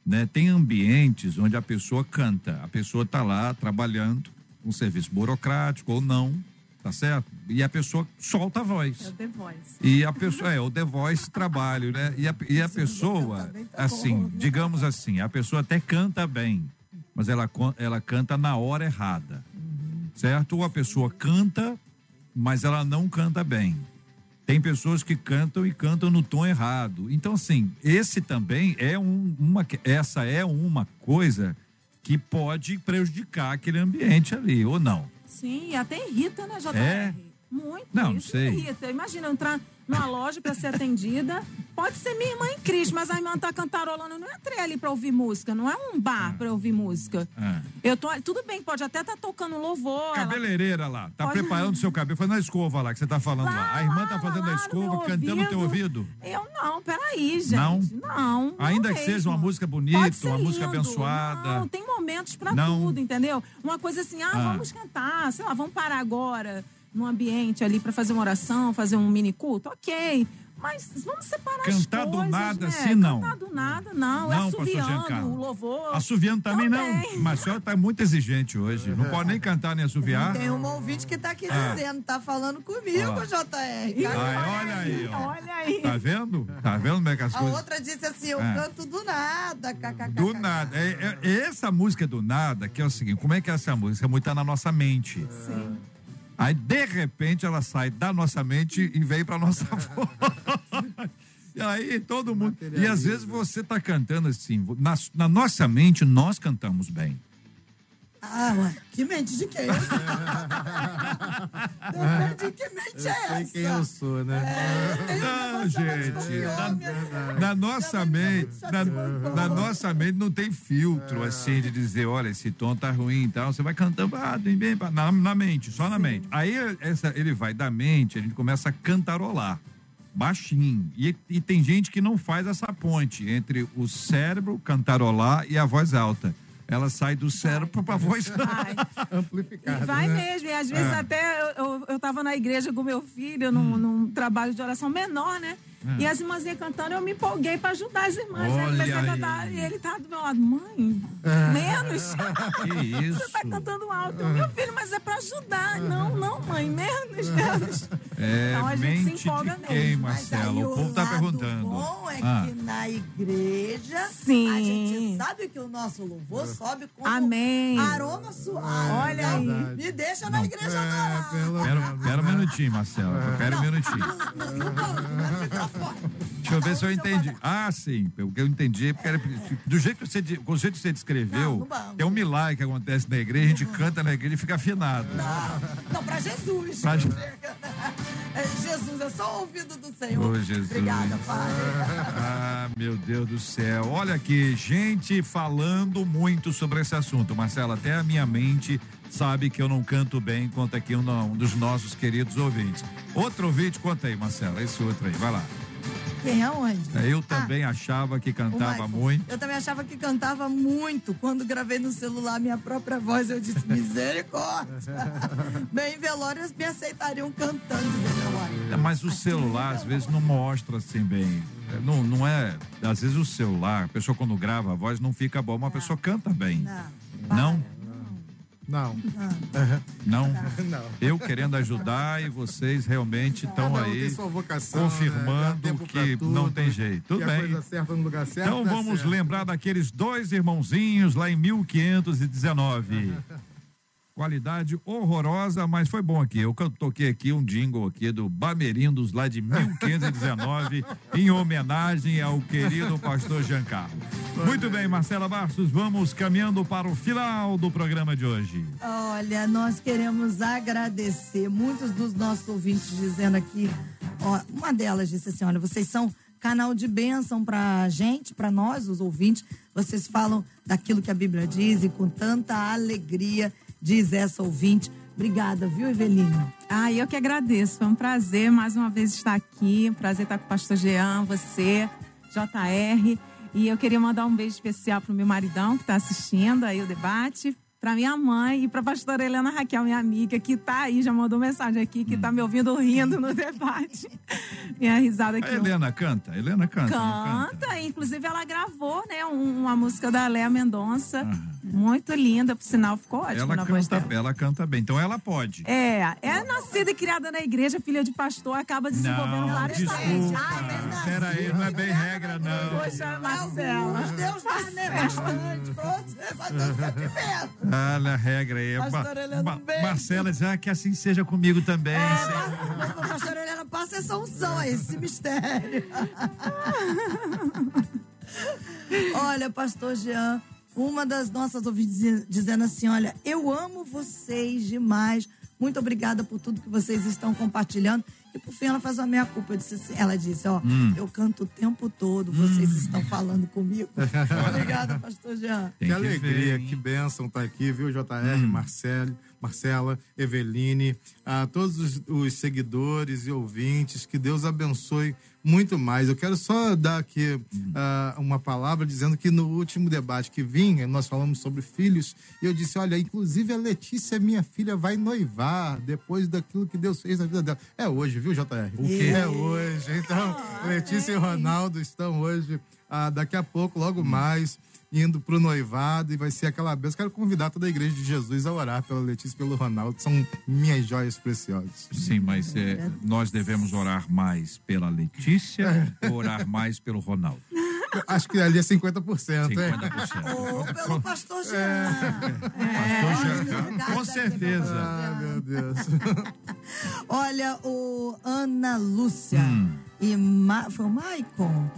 [0.04, 0.26] Né?
[0.32, 2.60] Tem ambientes onde a pessoa canta.
[2.62, 4.30] A pessoa está lá trabalhando,
[4.64, 6.34] um serviço burocrático ou não,
[6.82, 7.30] tá certo?
[7.48, 9.04] E a pessoa solta a voz.
[9.04, 9.76] É o The Voice.
[9.82, 12.14] E a pessoa, é, o The Voice trabalho, né?
[12.16, 16.70] E a, e a pessoa, assim, digamos assim, a pessoa até canta bem,
[17.14, 19.44] mas ela, ela canta na hora errada,
[20.14, 20.56] certo?
[20.56, 21.78] Ou a pessoa canta,
[22.34, 23.76] mas ela não canta bem.
[24.48, 27.10] Tem pessoas que cantam e cantam no tom errado.
[27.10, 31.54] Então, assim, esse também é um, uma, essa é uma coisa
[32.02, 35.06] que pode prejudicar aquele ambiente ali, ou não?
[35.26, 36.76] Sim, até irrita, né, JR?
[36.78, 37.14] É?
[37.50, 37.88] Muito.
[37.92, 38.48] Não, isso sei.
[38.48, 38.90] irrita.
[38.90, 41.42] Imagina entrar numa loja pra ser atendida.
[41.74, 44.18] Pode ser minha irmã em Cristo, mas a irmã tá cantarolando.
[44.18, 47.26] Não entrei ali pra ouvir música, não é um bar pra ouvir música.
[47.40, 47.90] É.
[47.90, 50.02] Eu tô, tudo bem, pode até estar tocando louvor.
[50.08, 53.06] ela- Cabeleireira lá, tá Pode- preparando o seu cabelo, fazendo a escova lá que você
[53.06, 53.52] tá falando lá.
[53.54, 56.06] Lá, A irmã lá, tá fazendo lá a escova, cantando no teu ouvido.
[56.22, 57.54] Eu não, peraí, gente.
[57.54, 57.78] Não?
[57.92, 58.44] Não.
[58.50, 59.12] não Ainda que mesmo.
[59.12, 60.78] seja uma música bonita, uma música lindo.
[60.80, 61.60] abençoada.
[61.60, 62.80] Não, tem momentos pra Não.
[62.86, 63.40] tudo, entendeu?
[63.62, 64.52] Uma coisa assim, ah, Ah.
[64.52, 66.64] vamos cantar, sei lá, vamos parar agora
[66.94, 70.26] num ambiente ali pra fazer uma oração, fazer um mini culto, ok.
[70.60, 72.74] Mas vamos separar Cantar as do coisas, nada, né?
[72.76, 73.20] assim, não.
[73.20, 74.28] Cantar do nada, não.
[74.28, 74.98] Não, é pastor Giancarlo.
[74.98, 75.94] assoviando, o louvor.
[75.96, 77.14] Assoviando também, Também.
[77.14, 77.22] não.
[77.22, 78.90] Mas a senhora tá muito exigente hoje.
[78.90, 80.32] Não pode nem cantar nem assoviar.
[80.32, 81.74] Tem um ouvinte que tá aqui Ah.
[81.76, 83.24] dizendo, tá falando comigo, Ó.
[83.24, 84.04] JR.
[84.04, 85.26] Ai, olha aí, ó.
[85.28, 85.80] Olha aí.
[85.80, 86.48] Tá vendo?
[86.60, 87.56] Tá vendo como é que as A coisas.
[87.56, 88.54] outra disse assim, eu Ah.
[88.54, 90.08] canto do nada, kkk.
[90.10, 90.76] Do nada.
[90.76, 93.76] É, é- essa música do nada, que é o seguinte: como é que é essa
[93.76, 94.08] música?
[94.08, 95.24] Música tá na nossa mente.
[95.46, 95.78] Sim.
[96.38, 100.08] Aí, de repente, ela sai da nossa mente e vem pra nossa voz.
[101.52, 102.56] E aí, todo mundo.
[102.76, 107.18] E às vezes você tá cantando assim, na, na nossa mente, nós cantamos bem.
[108.20, 109.66] Ah, ué, que mente de quem?
[111.92, 113.52] Depende de que mente é Sei essa.
[113.52, 114.42] quem eu sou, né?
[115.20, 118.84] Não, gente, na, na nossa mente, na,
[119.30, 123.28] na nossa mente não tem filtro assim de dizer, olha, esse tom tá ruim e
[123.28, 123.52] tal.
[123.52, 126.26] Você vai cantando ah, tem bem, na, na mente, só na mente.
[126.30, 129.60] Aí essa, ele vai da mente, a gente começa a cantarolar.
[130.14, 130.90] Baixinho.
[130.96, 135.64] E, e tem gente que não faz essa ponte entre o cérebro, cantarolar e a
[135.64, 136.34] voz alta.
[136.70, 138.76] Ela sai do cérebro pra voz Ai,
[139.10, 139.82] Amplificado.
[139.84, 140.14] E vai né?
[140.14, 140.96] mesmo, e às vezes É.
[140.96, 143.76] até eu, eu, eu tava na igreja com meu filho, num, Hum.
[143.78, 145.56] num trabalho de oração menor, né?
[145.98, 148.42] E as irmãzinhas cantando, eu me empolguei pra ajudar as irmãs.
[148.52, 149.54] Aí eu comecei a Olha cantar, aí.
[149.54, 151.02] e ele tá do meu lado, mãe,
[151.52, 152.14] menos.
[152.62, 153.18] Que isso?
[153.20, 154.20] Você tá cantando alto.
[154.20, 155.80] Eu, meu filho, mas é pra ajudar.
[155.80, 157.88] Não, não, mãe, menos, menos.
[158.18, 160.02] É, Então a gente se empolga quem, mesmo.
[160.02, 160.72] Mas aí Marcelo?
[160.72, 161.68] O povo tá lado perguntando.
[161.68, 162.44] bom é Ah.
[162.48, 164.50] que na igreja Sim.
[164.50, 167.78] a gente sabe que o nosso louvor sobe como Amém.
[167.78, 168.90] aroma suave.
[168.90, 169.76] Olha Então, aí.
[169.76, 171.30] Me deixa na igreja É, adorar.
[171.30, 173.12] pelo Pera, pera um minutinho, Marcelo.
[173.38, 173.98] Pera um minutinho.
[174.34, 175.67] No, no banco, no microfone.
[176.38, 177.34] Deixa eu ver se eu entendi.
[177.42, 178.10] Ah, sim.
[178.18, 179.20] O que eu entendi é porque era,
[179.66, 183.08] do jeito que você, de- do jeito que você descreveu, é um milagre que acontece
[183.08, 185.06] na igreja, a gente canta na igreja e fica afinado.
[185.14, 185.60] Não,
[185.92, 186.80] não, pra Jesus.
[186.80, 187.08] Pra Je-
[188.34, 190.24] É, Jesus, é só o ouvido do Senhor.
[190.24, 190.70] Ô, Jesus.
[190.70, 191.50] Obrigada, Pai.
[192.16, 193.86] Ah, meu Deus do céu.
[193.90, 197.34] Olha aqui, gente falando muito sobre esse assunto.
[197.34, 198.80] Marcelo, até a minha mente
[199.10, 202.84] sabe que eu não canto bem, conta aqui um, um dos nossos queridos ouvintes.
[203.14, 205.44] Outro ouvinte, conta aí, Marcelo, esse outro aí, vai lá.
[206.22, 206.80] Quem é onde?
[207.08, 209.24] Eu também achava que cantava muito.
[209.30, 211.14] Eu também achava que cantava muito.
[211.14, 214.74] Quando gravei no celular minha própria voz, eu disse, misericórdia.
[215.72, 218.72] Bem, em velórios me aceitariam cantando velório.
[218.72, 221.42] É, Mas o celular às vezes não mostra assim bem.
[221.72, 222.56] É, Não, não é.
[222.82, 225.72] Às vezes o celular, a pessoa quando grava a voz não fica bom, mas a
[225.72, 226.58] pessoa canta bem.
[227.28, 227.36] Não.
[227.36, 227.64] Não?
[228.68, 228.94] Não,
[230.04, 230.28] Não?
[230.68, 230.84] não.
[231.00, 235.78] Eu querendo ajudar e vocês realmente estão um aí vocação, confirmando né?
[235.88, 237.02] Que tudo, não tem jeito.
[237.08, 237.40] Tudo a bem.
[237.40, 238.46] coisa certa no lugar certo.
[238.46, 239.08] Então vamos certo.
[239.08, 243.14] lembrar daqueles dois irmãozinhos lá em 1519.
[244.18, 246.40] Qualidade horrorosa, mas foi bom aqui.
[246.40, 252.98] Eu toquei aqui um jingle aqui do Bamerindos lá de 1519 em homenagem ao querido
[252.98, 253.96] pastor Giancarlo.
[254.44, 258.66] Muito bem, Marcela Bastos, vamos caminhando para o final do programa de hoje.
[258.82, 263.70] Olha, nós queremos agradecer muitos dos nossos ouvintes dizendo aqui.
[264.20, 268.88] Ó, uma delas disse assim: olha, vocês são canal de bênção pra gente, pra nós,
[268.88, 269.44] os ouvintes.
[269.72, 274.90] Vocês falam daquilo que a Bíblia diz e com tanta alegria, diz essa ouvinte.
[275.14, 276.54] Obrigada, viu, Evelina?
[276.68, 277.78] Ah, eu que agradeço.
[277.78, 279.90] Foi um prazer mais uma vez estar aqui.
[279.98, 281.88] Prazer estar com o pastor Jean, você,
[282.32, 283.18] JR.
[283.54, 286.86] E eu queria mandar um beijo especial pro meu maridão que está assistindo aí o
[286.86, 287.56] debate.
[287.80, 291.38] Pra minha mãe e pra pastora Helena Raquel, minha amiga, que tá aí, já mandou
[291.38, 294.08] mensagem aqui, que tá me ouvindo rindo no debate.
[294.80, 295.48] Minha risada aqui.
[295.48, 296.96] A Helena canta, a Helena canta.
[296.96, 301.50] não Canta, inclusive ela gravou, né, um- uma música da Léa Mendonça, Aham.
[301.64, 304.20] muito linda, por sinal, ficou ótimo Ela na voz canta, dela.
[304.20, 305.64] ela canta bem, então ela pode.
[305.66, 310.02] É, é nascida e criada na igreja, filha de pastor, acaba desenvolvendo Não, vários desculpa.
[310.02, 311.04] talentos.
[311.04, 312.78] Peraí, não é bem regra, não.
[312.78, 314.00] Poxa, Marcela.
[314.02, 317.52] Deus né, pra você, mas não fica perto.
[317.70, 318.76] Olha a regra aí.
[318.90, 319.82] Pastor Helena, Ma- um.
[319.82, 321.96] Marcela diz, ah, que assim seja comigo também.
[321.98, 325.84] Mas, pastora Helena, passa essa unção aí, esse mistério.
[329.14, 330.40] olha, pastor Jean,
[330.74, 335.28] uma das nossas ouvintes diz- dizendo assim: olha, eu amo vocês demais.
[335.60, 338.04] Muito obrigada por tudo que vocês estão compartilhando.
[338.34, 339.54] E por fim, ela faz a minha culpa.
[339.54, 340.92] Eu disse assim- ela disse: Ó, Hum.
[340.96, 343.88] eu canto o tempo todo, vocês estão falando comigo.
[344.48, 345.72] obrigada, pastor Jean.
[345.78, 348.46] Tem que que alegria, ver, que bênção tá aqui, viu, JR, Hum.
[348.46, 355.16] Marcelo, Marcela, Eveline, a todos os, os seguidores e ouvintes, que Deus abençoe
[355.48, 356.08] muito mais.
[356.08, 357.72] Eu quero só dar aqui Hum.
[357.74, 362.46] ah, uma palavra dizendo que no último debate que vinha, nós falamos sobre filhos, e
[362.46, 367.18] eu disse, olha, inclusive a Letícia, minha filha, vai noivar depois daquilo que Deus fez
[367.18, 367.58] na vida dela.
[367.76, 368.44] É hoje, viu, JR?
[368.76, 369.12] O quê?
[369.14, 369.86] É hoje.
[369.98, 370.36] Então,
[370.66, 374.58] Letícia e Ronaldo estão hoje, ah, daqui a pouco, logo mais,
[374.90, 376.96] indo pro noivado e vai ser aquela benção.
[376.96, 380.00] Quero convidar toda a igreja de Jesus a orar pela Letícia e pelo Ronaldo.
[380.00, 381.88] São minhas joias preciosas.
[381.92, 387.40] Sim, mas é, nós devemos orar mais pela Letícia ou orar mais pelo Ronaldo?
[388.06, 389.02] Acho que ali é 50%.
[389.02, 390.34] 50%.
[390.36, 391.90] Ou pelo pastor Jean.
[392.20, 394.74] Pastor Jean, lugar com certeza.
[394.76, 395.78] Ah, meu Deus.
[397.08, 399.72] Olha, o Ana Lúcia Hum.
[400.00, 401.70] e Ma, foi o Maicon.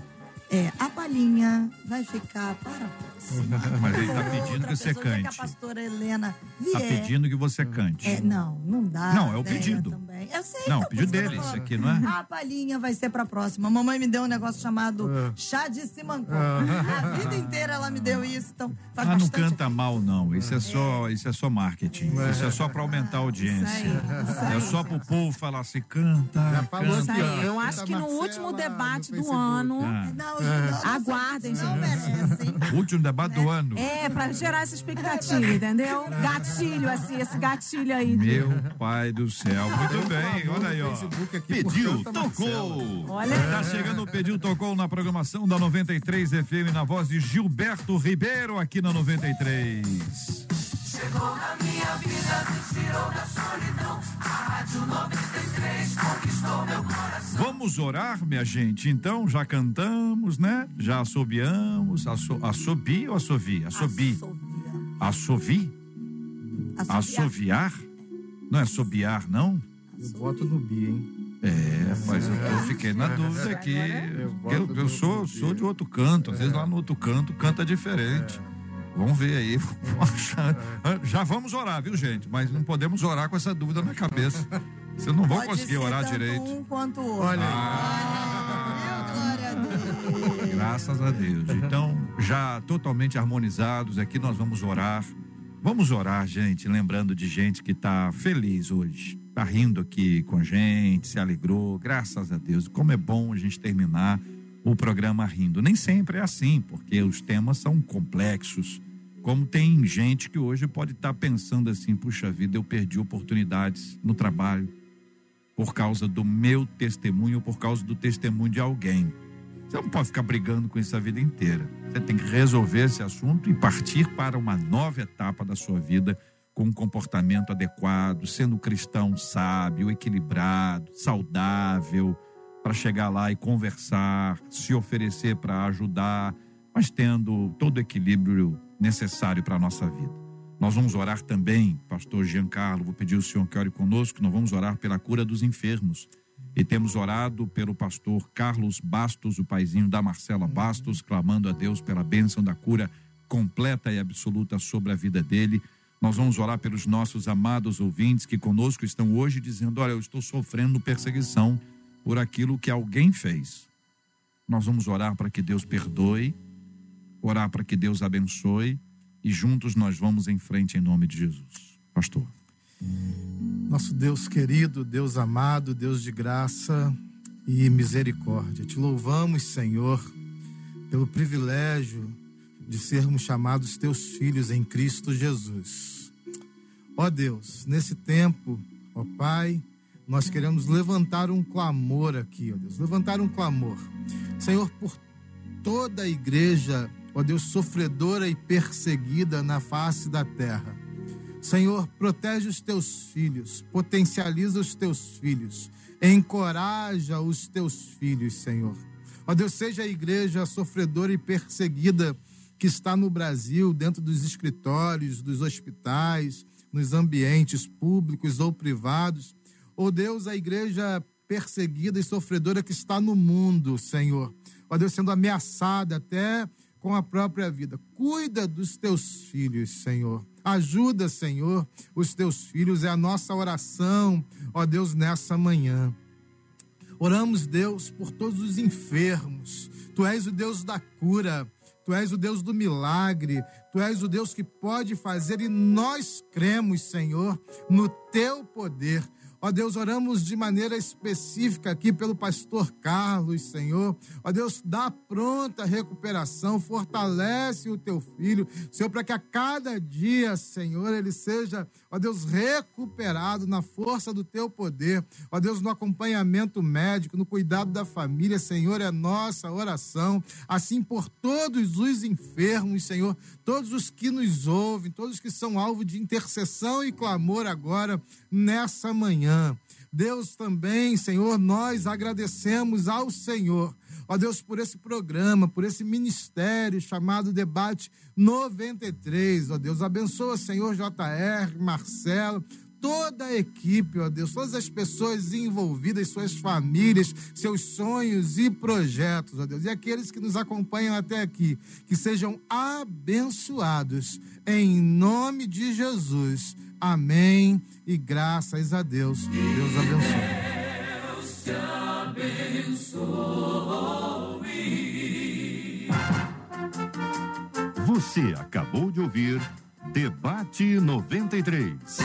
[0.52, 3.58] É, a palhinha vai ficar para a próxima.
[3.80, 5.26] Mas ele tá Outra pedindo que você dia que cante.
[5.28, 6.72] a pastora Helena vier.
[6.72, 8.08] Tá pedindo que você cante.
[8.10, 9.14] É, não, não dá.
[9.14, 9.90] Não, é o pedido.
[9.92, 10.28] Também.
[10.34, 10.62] Eu sei.
[10.66, 12.02] Não, é pedido isso dele, isso aqui, não é?
[12.04, 13.68] A palhinha vai ser pra próxima.
[13.68, 15.32] A mamãe me deu um negócio chamado É.
[15.36, 16.34] chá de simancó.
[16.34, 20.34] A vida inteira ela me deu isso, então faz Ah, não canta mal, não.
[20.34, 22.10] Isso é só, isso é só marketing.
[22.28, 23.86] Isso é só pra aumentar a audiência.
[23.86, 27.12] Isso aí, É só pro povo falar assim, canta, Já falou Isso canta.
[27.22, 27.46] aí.
[27.46, 29.78] Eu Canta acho que no último debate do ano.
[29.84, 31.80] Ah, Não, não, não, Aguardem, não gente.
[31.80, 32.54] merecem.
[32.76, 33.78] último debate do ano.
[33.78, 36.04] É, pra gerar essa expectativa, entendeu?
[36.22, 38.16] Gatilho, assim, esse gatilho aí.
[38.16, 39.68] Meu pai do céu.
[39.68, 40.94] Muito bem, olha aí, ó.
[41.46, 43.06] Pediu, tocou.
[43.08, 43.36] Olha.
[43.36, 48.58] Tá chegando o Pediu, tocou na programação da 93 FM na voz de Gilberto Ribeiro
[48.58, 50.59] aqui na 93.
[50.84, 54.00] Chegou na minha vida, me tirou da solidão.
[54.20, 57.44] A Rádio 93 conquistou meu coração.
[57.44, 58.88] Vamos orar, minha gente.
[58.88, 60.68] Então, já cantamos, né?
[60.78, 62.06] Já assobiamos.
[62.06, 63.64] Asso, assobi ou assovi?
[63.64, 64.18] Assobi.
[65.00, 65.72] Assovi?
[66.78, 66.98] Assoviar.
[66.98, 67.74] Assoviar?
[68.50, 69.60] Não é assobiar, não?
[69.98, 71.20] Eu voto no Bi, hein?
[71.42, 73.74] É, mas eu, eu fiquei na dúvida aqui.
[74.50, 76.30] Eu, eu sou, sou de outro canto.
[76.30, 78.40] Às vezes lá no outro canto canta diferente.
[78.96, 79.58] Vamos ver aí.
[81.04, 82.28] Já vamos orar, viu, gente?
[82.28, 84.46] Mas não podemos orar com essa dúvida na cabeça.
[84.96, 86.42] Vocês não vão Pode conseguir ser orar tanto direito.
[86.42, 87.26] um quanto o outro.
[87.28, 88.20] Olha aí.
[88.74, 90.54] Olha, glória a Deus.
[90.54, 91.48] Graças a Deus.
[91.48, 95.04] Então, já totalmente harmonizados aqui, nós vamos orar.
[95.62, 99.20] Vamos orar, gente, lembrando de gente que está feliz hoje.
[99.28, 101.78] Está rindo aqui com a gente, se alegrou.
[101.78, 102.66] Graças a Deus.
[102.66, 104.20] Como é bom a gente terminar
[104.64, 105.62] o programa rindo.
[105.62, 108.80] Nem sempre é assim, porque os temas são complexos.
[109.22, 114.14] Como tem gente que hoje pode estar pensando assim: puxa vida, eu perdi oportunidades no
[114.14, 114.68] trabalho
[115.56, 119.12] por causa do meu testemunho, ou por causa do testemunho de alguém.
[119.68, 121.68] Você não pode ficar brigando com isso a vida inteira.
[121.88, 126.18] Você tem que resolver esse assunto e partir para uma nova etapa da sua vida
[126.54, 132.16] com um comportamento adequado, sendo cristão sábio, equilibrado, saudável,
[132.62, 136.34] para chegar lá e conversar, se oferecer para ajudar,
[136.74, 140.12] mas tendo todo o equilíbrio necessário para a nossa vida.
[140.58, 144.52] Nós vamos orar também, pastor Giancarlo, vou pedir ao senhor que ore conosco, nós vamos
[144.52, 146.08] orar pela cura dos enfermos.
[146.54, 151.80] E temos orado pelo pastor Carlos Bastos, o paizinho da Marcela Bastos, clamando a Deus
[151.80, 152.90] pela bênção da cura
[153.28, 155.62] completa e absoluta sobre a vida dele.
[156.00, 160.20] Nós vamos orar pelos nossos amados ouvintes que conosco estão hoje dizendo: Olha, eu estou
[160.20, 161.58] sofrendo perseguição
[162.04, 163.68] por aquilo que alguém fez.
[164.48, 166.34] Nós vamos orar para que Deus perdoe,
[167.22, 168.78] orar para que Deus abençoe
[169.22, 171.78] e juntos nós vamos em frente em nome de Jesus.
[171.94, 172.26] Pastor.
[173.68, 176.96] Nosso Deus querido, Deus amado, Deus de graça
[177.46, 178.64] e misericórdia.
[178.64, 180.02] Te louvamos, Senhor,
[180.90, 182.10] pelo privilégio
[182.68, 186.12] de sermos chamados teus filhos em Cristo Jesus.
[186.96, 188.58] Ó Deus, nesse tempo,
[188.94, 189.60] ó Pai,
[190.10, 193.78] nós queremos levantar um clamor aqui, ó Deus, levantar um clamor.
[194.40, 194.98] Senhor, por
[195.62, 200.76] toda a igreja, ó Deus, sofredora e perseguida na face da terra.
[201.40, 205.70] Senhor, protege os teus filhos, potencializa os teus filhos,
[206.02, 208.76] encoraja os teus filhos, Senhor.
[209.24, 212.16] Ó Deus, seja a igreja sofredora e perseguida
[212.58, 219.36] que está no Brasil, dentro dos escritórios, dos hospitais, nos ambientes públicos ou privados.
[219.82, 224.30] Ó Deus, a igreja perseguida e sofredora que está no mundo, Senhor.
[224.68, 226.46] Ó Deus, sendo ameaçada até
[226.80, 227.80] com a própria vida.
[227.94, 230.22] Cuida dos teus filhos, Senhor.
[230.44, 232.84] Ajuda, Senhor, os teus filhos.
[232.84, 234.22] É a nossa oração,
[234.52, 235.96] ó Deus, nessa manhã.
[236.98, 239.70] Oramos, Deus, por todos os enfermos.
[239.96, 241.50] Tu és o Deus da cura.
[241.86, 243.42] Tu és o Deus do milagre.
[243.72, 249.02] Tu és o Deus que pode fazer e nós cremos, Senhor, no teu poder.
[249.42, 253.96] Ó Deus, oramos de maneira específica aqui pelo pastor Carlos, Senhor.
[254.22, 260.36] Ó Deus, dá pronta recuperação, fortalece o teu filho, Senhor, para que a cada dia,
[260.36, 265.04] Senhor, ele seja, ó Deus, recuperado na força do teu poder.
[265.30, 270.22] Ó Deus, no acompanhamento médico, no cuidado da família, Senhor, é nossa oração.
[270.46, 275.84] Assim por todos os enfermos, Senhor, todos os que nos ouvem, todos que são alvo
[275.84, 278.00] de intercessão e clamor agora
[278.30, 279.56] nessa manhã.
[279.92, 283.74] Deus também, Senhor, nós agradecemos ao Senhor.
[284.06, 289.50] Ó Deus, por esse programa, por esse ministério chamado Debate 93.
[289.50, 292.44] Ó Deus, abençoa, Senhor JR, Marcelo,
[292.80, 299.38] toda a equipe, ó Deus, todas as pessoas envolvidas, suas famílias, seus sonhos e projetos,
[299.38, 305.74] ó Deus, e aqueles que nos acompanham até aqui, que sejam abençoados em nome de
[305.74, 306.56] Jesus.
[306.80, 307.60] Amém.
[307.86, 309.26] E graças a Deus.
[309.26, 310.50] Deus abençoe.
[317.86, 319.40] Você acabou de ouvir
[319.92, 321.98] Debate 93.